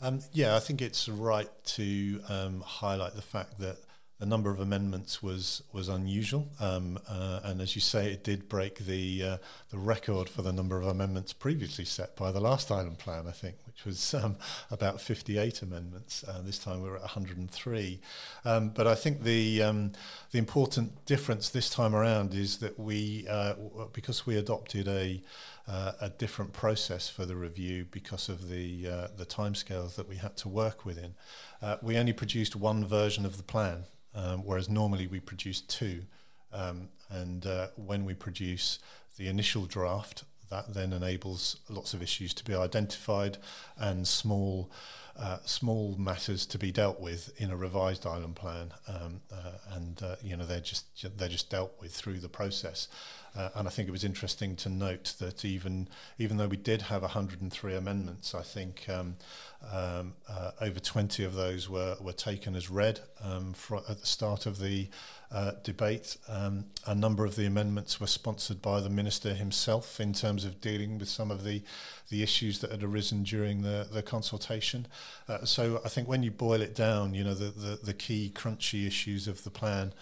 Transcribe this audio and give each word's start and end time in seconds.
Um, 0.00 0.20
yeah, 0.32 0.56
I 0.56 0.60
think 0.60 0.82
it's 0.82 1.08
right 1.08 1.48
to 1.64 2.20
um, 2.28 2.60
highlight 2.60 3.14
the 3.14 3.22
fact 3.22 3.58
that 3.60 3.78
the 4.18 4.26
number 4.26 4.50
of 4.50 4.60
amendments 4.60 5.22
was 5.22 5.62
was 5.72 5.88
unusual, 5.88 6.48
um, 6.58 6.98
uh, 7.08 7.40
and 7.44 7.60
as 7.60 7.74
you 7.74 7.80
say, 7.80 8.12
it 8.12 8.24
did 8.24 8.48
break 8.48 8.78
the 8.78 9.22
uh, 9.22 9.36
the 9.70 9.78
record 9.78 10.28
for 10.28 10.42
the 10.42 10.52
number 10.52 10.78
of 10.80 10.86
amendments 10.86 11.32
previously 11.32 11.84
set 11.84 12.16
by 12.16 12.32
the 12.32 12.40
last 12.40 12.70
island 12.70 12.98
plan. 12.98 13.26
I 13.26 13.32
think, 13.32 13.56
which 13.76 13.84
was 13.84 14.14
um, 14.24 14.36
about 14.70 15.00
58 15.00 15.62
amendments. 15.62 16.24
Uh, 16.26 16.40
this 16.42 16.58
time 16.58 16.82
we're 16.82 16.96
at 16.96 17.02
103. 17.02 18.00
Um, 18.44 18.70
but 18.70 18.86
I 18.86 18.94
think 18.94 19.22
the 19.22 19.62
um, 19.62 19.92
the 20.30 20.38
important 20.38 21.04
difference 21.04 21.50
this 21.50 21.68
time 21.68 21.94
around 21.94 22.34
is 22.34 22.58
that 22.58 22.78
we, 22.78 23.26
uh, 23.28 23.54
because 23.92 24.26
we 24.26 24.36
adopted 24.36 24.88
a 24.88 25.22
uh, 25.68 25.92
a 26.00 26.08
different 26.08 26.52
process 26.52 27.08
for 27.08 27.26
the 27.26 27.36
review 27.36 27.86
because 27.90 28.28
of 28.28 28.48
the 28.48 28.88
uh, 28.88 29.08
the 29.16 29.26
timescales 29.26 29.96
that 29.96 30.08
we 30.08 30.16
had 30.16 30.36
to 30.38 30.48
work 30.48 30.84
within. 30.84 31.14
Uh, 31.60 31.76
we 31.82 31.96
only 31.96 32.12
produced 32.12 32.56
one 32.56 32.84
version 32.84 33.26
of 33.26 33.36
the 33.36 33.42
plan, 33.42 33.84
um, 34.14 34.44
whereas 34.44 34.68
normally 34.68 35.06
we 35.06 35.20
produce 35.20 35.60
two. 35.60 36.02
Um, 36.52 36.88
and 37.10 37.46
uh, 37.46 37.68
when 37.76 38.04
we 38.04 38.14
produce 38.14 38.78
the 39.16 39.28
initial 39.28 39.66
draft, 39.66 40.24
that 40.50 40.74
then 40.74 40.92
enables 40.92 41.56
lots 41.68 41.94
of 41.94 42.02
issues 42.02 42.34
to 42.34 42.44
be 42.44 42.54
identified 42.54 43.38
and 43.78 44.06
small 44.06 44.70
uh, 45.18 45.38
small 45.46 45.94
matters 45.96 46.44
to 46.44 46.58
be 46.58 46.70
dealt 46.70 47.00
with 47.00 47.32
in 47.40 47.50
a 47.50 47.56
revised 47.56 48.06
island 48.06 48.36
plan, 48.36 48.72
um, 48.86 49.20
uh, 49.32 49.52
and 49.72 50.02
uh, 50.02 50.16
you 50.22 50.36
know 50.36 50.44
they're 50.44 50.60
just 50.60 50.84
they're 51.16 51.28
just 51.28 51.48
dealt 51.48 51.72
with 51.80 51.92
through 51.92 52.18
the 52.18 52.28
process. 52.28 52.88
Uh, 53.36 53.50
and 53.56 53.68
I 53.68 53.70
think 53.70 53.88
it 53.88 53.92
was 53.92 54.04
interesting 54.04 54.56
to 54.56 54.68
note 54.68 55.14
that 55.18 55.44
even 55.44 55.88
even 56.18 56.36
though 56.36 56.46
we 56.46 56.56
did 56.56 56.82
have 56.82 57.02
103 57.02 57.74
amendments, 57.74 58.34
I 58.34 58.42
think 58.42 58.88
um, 58.88 59.16
um, 59.72 60.14
uh, 60.28 60.52
over 60.60 60.78
20 60.78 61.24
of 61.24 61.34
those 61.34 61.68
were, 61.68 61.96
were 62.00 62.12
taken 62.12 62.54
as 62.54 62.70
read 62.70 63.00
um, 63.22 63.54
at 63.88 64.00
the 64.00 64.06
start 64.06 64.46
of 64.46 64.58
the 64.58 64.88
uh, 65.32 65.52
debate. 65.64 66.16
Um, 66.28 66.66
a 66.86 66.94
number 66.94 67.24
of 67.24 67.36
the 67.36 67.46
amendments 67.46 68.00
were 68.00 68.06
sponsored 68.06 68.62
by 68.62 68.80
the 68.80 68.90
minister 68.90 69.34
himself 69.34 69.98
in 69.98 70.12
terms 70.12 70.44
of 70.44 70.60
dealing 70.60 70.98
with 70.98 71.08
some 71.08 71.30
of 71.30 71.42
the, 71.42 71.62
the 72.10 72.22
issues 72.22 72.60
that 72.60 72.70
had 72.70 72.82
arisen 72.82 73.24
during 73.24 73.62
the, 73.62 73.88
the 73.90 74.02
consultation. 74.02 74.86
Uh, 75.28 75.44
so 75.44 75.80
I 75.84 75.88
think 75.88 76.06
when 76.06 76.22
you 76.22 76.30
boil 76.30 76.60
it 76.60 76.74
down, 76.74 77.14
you 77.14 77.24
know, 77.24 77.34
the, 77.34 77.50
the, 77.50 77.78
the 77.82 77.94
key 77.94 78.32
crunchy 78.34 78.86
issues 78.86 79.26
of 79.26 79.42
the 79.42 79.50
plan 79.50 79.92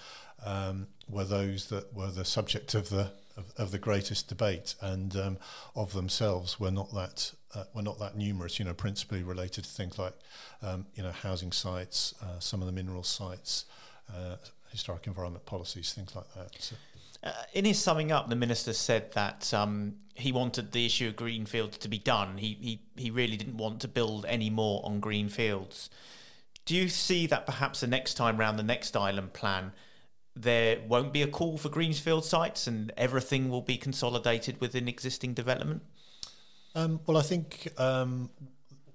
um, 0.44 0.88
were 1.09 1.25
those 1.25 1.66
that 1.66 1.94
were 1.94 2.11
the 2.11 2.25
subject 2.25 2.75
of 2.75 2.90
the 2.90 3.12
of, 3.37 3.53
of 3.57 3.70
the 3.70 3.79
greatest 3.79 4.29
debate, 4.29 4.75
and 4.81 5.16
um, 5.16 5.38
of 5.75 5.92
themselves 5.92 6.61
were 6.61 6.70
not 6.70 6.92
that 6.94 7.33
uh, 7.55 7.64
were 7.75 7.83
not 7.83 7.99
that 7.99 8.16
numerous. 8.16 8.59
You 8.59 8.64
know, 8.64 8.75
principally 8.75 9.23
related 9.23 9.64
to 9.64 9.70
things 9.70 9.99
like 9.99 10.14
um, 10.62 10.87
you 10.94 11.03
know 11.03 11.12
housing 11.12 11.53
sites, 11.53 12.14
uh, 12.23 12.38
some 12.38 12.61
of 12.61 12.66
the 12.66 12.73
mineral 12.73 13.03
sites, 13.03 13.64
uh, 14.14 14.37
historic 14.70 15.07
environment 15.07 15.44
policies, 15.47 15.92
things 15.92 16.14
like 16.14 16.33
that. 16.35 16.51
So. 16.59 16.77
Uh, 17.23 17.33
in 17.55 17.64
his 17.64 17.79
summing 17.79 18.12
up, 18.12 18.29
the 18.29 18.37
minister 18.37 18.75
said 18.75 19.11
that 19.12 19.55
um, 19.55 19.94
he 20.14 20.31
wanted 20.31 20.73
the 20.73 20.85
issue 20.85 21.09
of 21.09 21.16
greenfields 21.16 21.79
to 21.79 21.88
be 21.88 21.99
done. 21.99 22.37
He, 22.37 22.59
he 22.61 22.81
he 22.97 23.11
really 23.11 23.38
didn't 23.38 23.57
want 23.57 23.81
to 23.81 23.88
build 23.88 24.27
any 24.27 24.51
more 24.51 24.85
on 24.85 25.01
greenfields. 25.01 25.88
Do 26.66 26.75
you 26.75 26.88
see 26.88 27.27
that 27.27 27.47
perhaps 27.47 27.81
the 27.81 27.87
next 27.87 28.14
time 28.14 28.37
round, 28.38 28.59
the 28.59 28.62
next 28.62 28.97
island 28.97 29.33
plan, 29.33 29.73
there 30.37 30.81
won't 30.88 31.12
be 31.12 31.23
a 31.23 31.29
call 31.29 31.59
for 31.59 31.68
greenfield 31.68 32.25
sites 32.25 32.66
and 32.66 32.92
everything 32.97 33.49
will 33.49 33.62
be 33.62 33.77
consolidated 33.77 34.61
within 34.61 34.88
existing 34.88 35.35
development? 35.35 35.83
Um, 36.75 37.01
well, 37.07 37.16
I 37.16 37.23
think 37.23 37.68
um, 37.79 38.31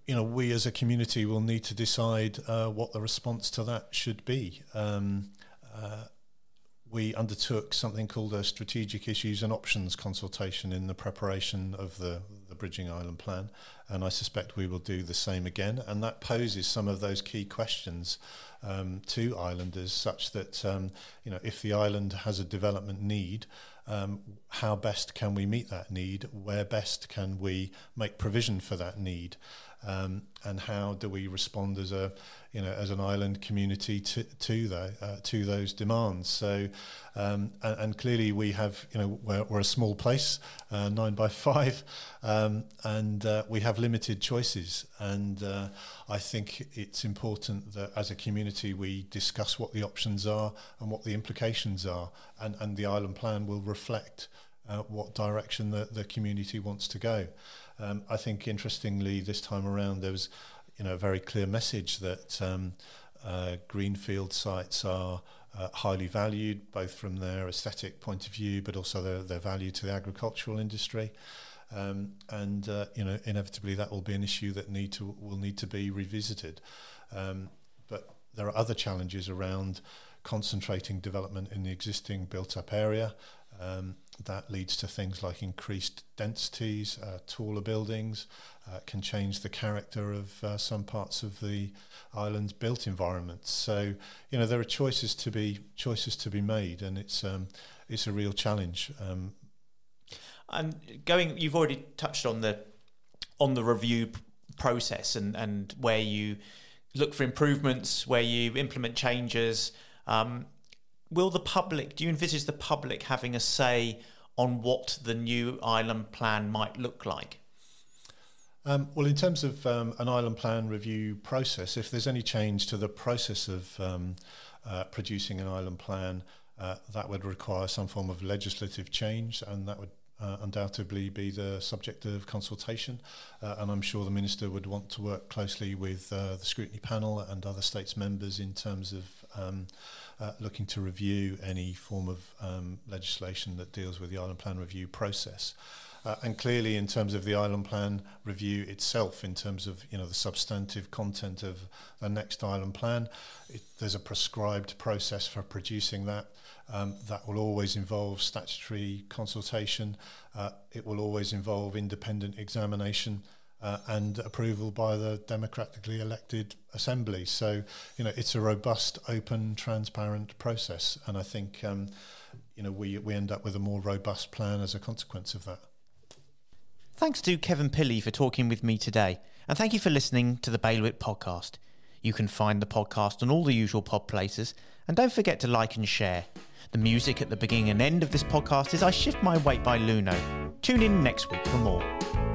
you 0.05 0.15
know 0.15 0.23
we 0.23 0.51
as 0.51 0.65
a 0.65 0.71
community 0.71 1.25
will 1.25 1.41
need 1.41 1.63
to 1.65 1.73
decide 1.73 2.39
uh, 2.47 2.67
what 2.67 2.91
the 2.91 2.99
response 2.99 3.49
to 3.51 3.63
that 3.63 3.87
should 3.91 4.25
be. 4.25 4.63
Um, 4.73 5.29
uh, 5.73 6.05
we 6.91 7.13
undertook 7.13 7.73
something 7.73 8.07
called 8.07 8.33
a 8.33 8.43
strategic 8.43 9.07
issues 9.07 9.43
and 9.43 9.53
options 9.53 9.95
consultation 9.95 10.73
in 10.73 10.87
the 10.87 10.95
preparation 10.95 11.75
of 11.75 11.97
the, 11.99 12.21
the 12.49 12.55
bridging 12.55 12.89
island 12.89 13.19
plan, 13.19 13.49
and 13.87 14.03
I 14.03 14.09
suspect 14.09 14.55
we 14.55 14.67
will 14.67 14.79
do 14.79 15.03
the 15.03 15.13
same 15.13 15.45
again. 15.45 15.81
And 15.87 16.03
that 16.03 16.21
poses 16.21 16.67
some 16.67 16.87
of 16.87 16.99
those 16.99 17.21
key 17.21 17.45
questions 17.45 18.17
um, 18.63 19.01
to 19.07 19.37
islanders, 19.37 19.93
such 19.93 20.31
that 20.31 20.65
um, 20.65 20.91
you 21.23 21.31
know 21.31 21.39
if 21.43 21.61
the 21.61 21.73
island 21.73 22.13
has 22.13 22.39
a 22.39 22.43
development 22.43 23.01
need, 23.01 23.45
um, 23.87 24.21
how 24.49 24.75
best 24.75 25.15
can 25.15 25.33
we 25.33 25.45
meet 25.45 25.69
that 25.69 25.91
need? 25.91 26.27
Where 26.31 26.63
best 26.63 27.09
can 27.09 27.39
we 27.39 27.71
make 27.95 28.17
provision 28.17 28.59
for 28.59 28.75
that 28.75 28.99
need? 28.99 29.37
Um, 29.85 30.23
and 30.43 30.59
how 30.59 30.93
do 30.93 31.09
we 31.09 31.27
respond 31.27 31.77
as 31.77 31.91
a 31.91 32.11
you 32.51 32.61
know 32.61 32.71
as 32.71 32.89
an 32.89 32.99
island 32.99 33.41
community 33.41 33.99
to 33.99 34.23
to 34.23 34.67
the, 34.67 34.93
uh, 35.01 35.17
to 35.23 35.45
those 35.45 35.73
demands. 35.73 36.29
So 36.29 36.69
um, 37.15 37.51
and, 37.61 37.79
and, 37.79 37.97
clearly 37.97 38.31
we 38.31 38.53
have 38.53 38.87
you 38.91 38.99
know 38.99 39.19
we're, 39.23 39.43
we're 39.43 39.59
a 39.59 39.63
small 39.63 39.95
place 39.95 40.39
uh, 40.71 40.89
nine 40.89 41.13
by 41.13 41.27
five 41.27 41.83
um, 42.23 42.63
and 42.83 43.25
uh, 43.25 43.43
we 43.47 43.59
have 43.61 43.79
limited 43.79 44.21
choices. 44.21 44.85
And 44.99 45.41
uh, 45.43 45.69
I 46.07 46.17
think 46.17 46.67
it's 46.73 47.05
important 47.05 47.73
that 47.73 47.91
as 47.95 48.11
a 48.11 48.15
community 48.15 48.73
we 48.73 49.05
discuss 49.09 49.59
what 49.59 49.73
the 49.73 49.83
options 49.83 50.25
are 50.27 50.53
and 50.79 50.89
what 50.89 51.03
the 51.03 51.13
implications 51.13 51.85
are. 51.85 52.09
And, 52.41 52.55
and 52.59 52.77
the 52.77 52.85
island 52.85 53.15
plan 53.15 53.47
will 53.47 53.61
reflect 53.61 54.27
uh, 54.67 54.83
what 54.83 55.15
direction 55.15 55.71
the, 55.71 55.87
the 55.91 56.03
community 56.03 56.59
wants 56.59 56.87
to 56.89 56.99
go. 56.99 57.27
Um, 57.79 58.03
I 58.09 58.17
think 58.17 58.47
interestingly 58.47 59.21
this 59.21 59.39
time 59.41 59.65
around 59.65 60.01
there 60.01 60.11
was 60.11 60.29
you 60.79 60.85
know 60.85 60.93
a 60.93 60.97
very 60.97 61.19
clear 61.19 61.45
message 61.45 61.99
that 61.99 62.41
um, 62.41 62.73
uh, 63.23 63.57
greenfield 63.67 64.31
sites 64.31 64.85
are 64.85 65.21
uh, 65.57 65.67
highly 65.73 66.07
valued 66.07 66.71
both 66.71 66.93
from 66.93 67.17
their 67.17 67.49
aesthetic 67.49 67.99
point 67.99 68.25
of 68.25 68.33
view 68.33 68.61
but 68.61 68.77
also 68.77 69.01
their, 69.01 69.21
their 69.21 69.39
value 69.39 69.71
to 69.71 69.85
the 69.85 69.91
agricultural 69.91 70.57
industry. 70.57 71.11
Um, 71.75 72.13
and 72.29 72.67
uh, 72.67 72.85
you 72.95 73.03
know 73.03 73.19
inevitably 73.25 73.75
that 73.75 73.91
will 73.91 74.01
be 74.01 74.13
an 74.13 74.23
issue 74.23 74.51
that 74.53 74.71
need 74.71 74.91
to 74.93 75.15
will 75.19 75.37
need 75.37 75.57
to 75.59 75.67
be 75.67 75.91
revisited. 75.91 76.61
Um, 77.15 77.49
but 77.89 78.09
there 78.33 78.47
are 78.47 78.57
other 78.57 78.73
challenges 78.73 79.29
around 79.29 79.81
concentrating 80.23 80.99
development 80.99 81.49
in 81.51 81.63
the 81.63 81.71
existing 81.71 82.25
built 82.25 82.57
up 82.57 82.73
area. 82.73 83.13
Um, 83.59 83.95
that 84.25 84.51
leads 84.51 84.75
to 84.77 84.87
things 84.87 85.23
like 85.23 85.41
increased 85.41 86.03
densities, 86.17 86.99
uh, 86.99 87.19
taller 87.27 87.61
buildings, 87.61 88.27
uh, 88.69 88.79
can 88.85 89.01
change 89.01 89.39
the 89.39 89.49
character 89.49 90.11
of 90.11 90.43
uh, 90.43 90.57
some 90.57 90.83
parts 90.83 91.23
of 91.23 91.39
the 91.39 91.71
island's 92.13 92.53
built 92.53 92.87
environment. 92.87 93.47
So, 93.47 93.93
you 94.29 94.39
know, 94.39 94.45
there 94.45 94.59
are 94.59 94.65
choices 94.65 95.15
to 95.15 95.31
be 95.31 95.59
choices 95.75 96.15
to 96.17 96.29
be 96.29 96.41
made, 96.41 96.81
and 96.81 96.97
it's 96.97 97.23
um, 97.23 97.47
it's 97.87 98.07
a 98.07 98.11
real 98.11 98.33
challenge. 98.33 98.91
Um, 98.99 99.33
and 100.49 100.75
going, 101.05 101.37
you've 101.37 101.55
already 101.55 101.85
touched 101.97 102.25
on 102.25 102.41
the 102.41 102.59
on 103.39 103.53
the 103.53 103.63
review 103.63 104.11
process 104.57 105.15
and 105.15 105.35
and 105.35 105.73
where 105.79 105.99
you 105.99 106.37
look 106.95 107.13
for 107.13 107.23
improvements, 107.23 108.05
where 108.07 108.21
you 108.21 108.55
implement 108.55 108.95
changes. 108.95 109.71
Um, 110.07 110.45
will 111.09 111.29
the 111.29 111.39
public, 111.39 111.95
do 111.95 112.03
you 112.03 112.09
envisage 112.09 112.45
the 112.45 112.53
public 112.53 113.03
having 113.03 113.35
a 113.35 113.39
say 113.39 113.99
on 114.37 114.61
what 114.61 114.99
the 115.03 115.13
new 115.13 115.59
island 115.61 116.11
plan 116.11 116.49
might 116.49 116.77
look 116.77 117.05
like? 117.05 117.39
Um, 118.65 118.89
well, 118.93 119.05
in 119.05 119.15
terms 119.15 119.43
of 119.43 119.65
um, 119.65 119.93
an 119.99 120.07
island 120.07 120.37
plan 120.37 120.67
review 120.67 121.15
process, 121.15 121.77
if 121.77 121.89
there's 121.89 122.07
any 122.07 122.21
change 122.21 122.67
to 122.67 122.77
the 122.77 122.89
process 122.89 123.47
of 123.47 123.79
um, 123.79 124.15
uh, 124.65 124.83
producing 124.85 125.39
an 125.39 125.47
island 125.47 125.79
plan, 125.79 126.23
uh, 126.59 126.75
that 126.93 127.09
would 127.09 127.23
require 127.23 127.67
some 127.67 127.87
form 127.87 128.09
of 128.09 128.21
legislative 128.21 128.91
change, 128.91 129.41
and 129.47 129.67
that 129.67 129.79
would 129.79 129.89
uh, 130.21 130.37
undoubtedly 130.41 131.09
be 131.09 131.31
the 131.31 131.59
subject 131.59 132.05
of 132.05 132.27
consultation. 132.27 132.99
Uh, 133.41 133.55
and 133.59 133.71
I'm 133.71 133.81
sure 133.81 134.03
the 134.03 134.11
Minister 134.11 134.49
would 134.49 134.65
want 134.65 134.89
to 134.91 135.01
work 135.01 135.29
closely 135.29 135.75
with 135.75 136.11
uh, 136.11 136.35
the 136.35 136.45
scrutiny 136.45 136.79
panel 136.79 137.19
and 137.19 137.45
other 137.45 137.61
states 137.61 137.95
members 137.95 138.39
in 138.39 138.53
terms 138.53 138.93
of 138.93 139.03
um, 139.35 139.67
uh, 140.19 140.33
looking 140.39 140.65
to 140.67 140.81
review 140.81 141.37
any 141.43 141.73
form 141.73 142.09
of 142.09 142.33
um, 142.41 142.79
legislation 142.87 143.57
that 143.57 143.71
deals 143.71 143.99
with 143.99 144.09
the 144.09 144.17
island 144.17 144.39
plan 144.39 144.59
review 144.59 144.87
process. 144.87 145.53
Uh, 146.05 146.15
and 146.23 146.37
clearly, 146.37 146.75
in 146.75 146.87
terms 146.87 147.13
of 147.13 147.25
the 147.25 147.35
island 147.35 147.65
plan 147.65 148.01
review 148.23 148.63
itself, 148.63 149.23
in 149.23 149.35
terms 149.35 149.67
of 149.67 149.83
you 149.91 149.97
know 149.97 150.05
the 150.05 150.13
substantive 150.13 150.91
content 150.91 151.43
of 151.43 151.59
the 151.99 152.09
next 152.09 152.43
island 152.43 152.73
plan, 152.73 153.09
it, 153.49 153.61
there's 153.79 153.95
a 153.95 153.99
prescribed 153.99 154.77
process 154.77 155.27
for 155.27 155.41
producing 155.41 156.05
that. 156.05 156.27
Um, 156.71 156.93
that 157.07 157.27
will 157.27 157.39
always 157.39 157.75
involve 157.75 158.21
statutory 158.21 159.03
consultation. 159.09 159.97
Uh, 160.35 160.51
it 160.71 160.85
will 160.85 160.99
always 160.99 161.33
involve 161.33 161.75
independent 161.75 162.37
examination 162.37 163.23
uh, 163.61 163.79
and 163.87 164.19
approval 164.19 164.71
by 164.71 164.95
the 164.95 165.21
democratically 165.27 165.99
elected 165.99 166.55
assembly. 166.73 167.25
So, 167.25 167.63
you 167.97 168.03
know, 168.03 168.11
it's 168.15 168.35
a 168.35 168.41
robust, 168.41 168.99
open, 169.07 169.55
transparent 169.55 170.37
process, 170.37 170.97
and 171.07 171.17
I 171.17 171.23
think, 171.23 171.63
um, 171.63 171.89
you 172.55 172.63
know, 172.63 172.71
we 172.71 172.97
we 172.97 173.13
end 173.13 173.31
up 173.31 173.43
with 173.43 173.55
a 173.55 173.59
more 173.59 173.81
robust 173.81 174.31
plan 174.31 174.61
as 174.61 174.75
a 174.75 174.79
consequence 174.79 175.33
of 175.33 175.45
that. 175.45 175.59
Thanks 176.99 177.21
to 177.21 177.37
Kevin 177.37 177.69
Pilley 177.69 178.03
for 178.03 178.11
talking 178.11 178.49
with 178.49 178.61
me 178.61 178.77
today, 178.77 179.21
and 179.47 179.57
thank 179.57 179.71
you 179.71 179.79
for 179.79 179.89
listening 179.89 180.35
to 180.39 180.49
the 180.49 180.59
Bailiwick 180.59 180.99
podcast. 180.99 181.51
You 182.01 182.11
can 182.11 182.27
find 182.27 182.61
the 182.61 182.65
podcast 182.65 183.23
on 183.23 183.31
all 183.31 183.45
the 183.45 183.53
usual 183.53 183.81
pod 183.81 184.05
places, 184.09 184.53
and 184.85 184.97
don't 184.97 185.13
forget 185.13 185.39
to 185.39 185.47
like 185.47 185.77
and 185.77 185.87
share. 185.87 186.25
The 186.71 186.77
music 186.77 187.21
at 187.21 187.29
the 187.29 187.37
beginning 187.37 187.69
and 187.69 187.81
end 187.81 188.03
of 188.03 188.11
this 188.11 188.25
podcast 188.25 188.73
is 188.73 188.83
I 188.83 188.91
Shift 188.91 189.23
My 189.23 189.37
Weight 189.37 189.63
by 189.63 189.79
Luno. 189.79 190.13
Tune 190.61 190.83
in 190.83 191.01
next 191.01 191.31
week 191.31 191.47
for 191.47 191.57
more. 191.59 192.28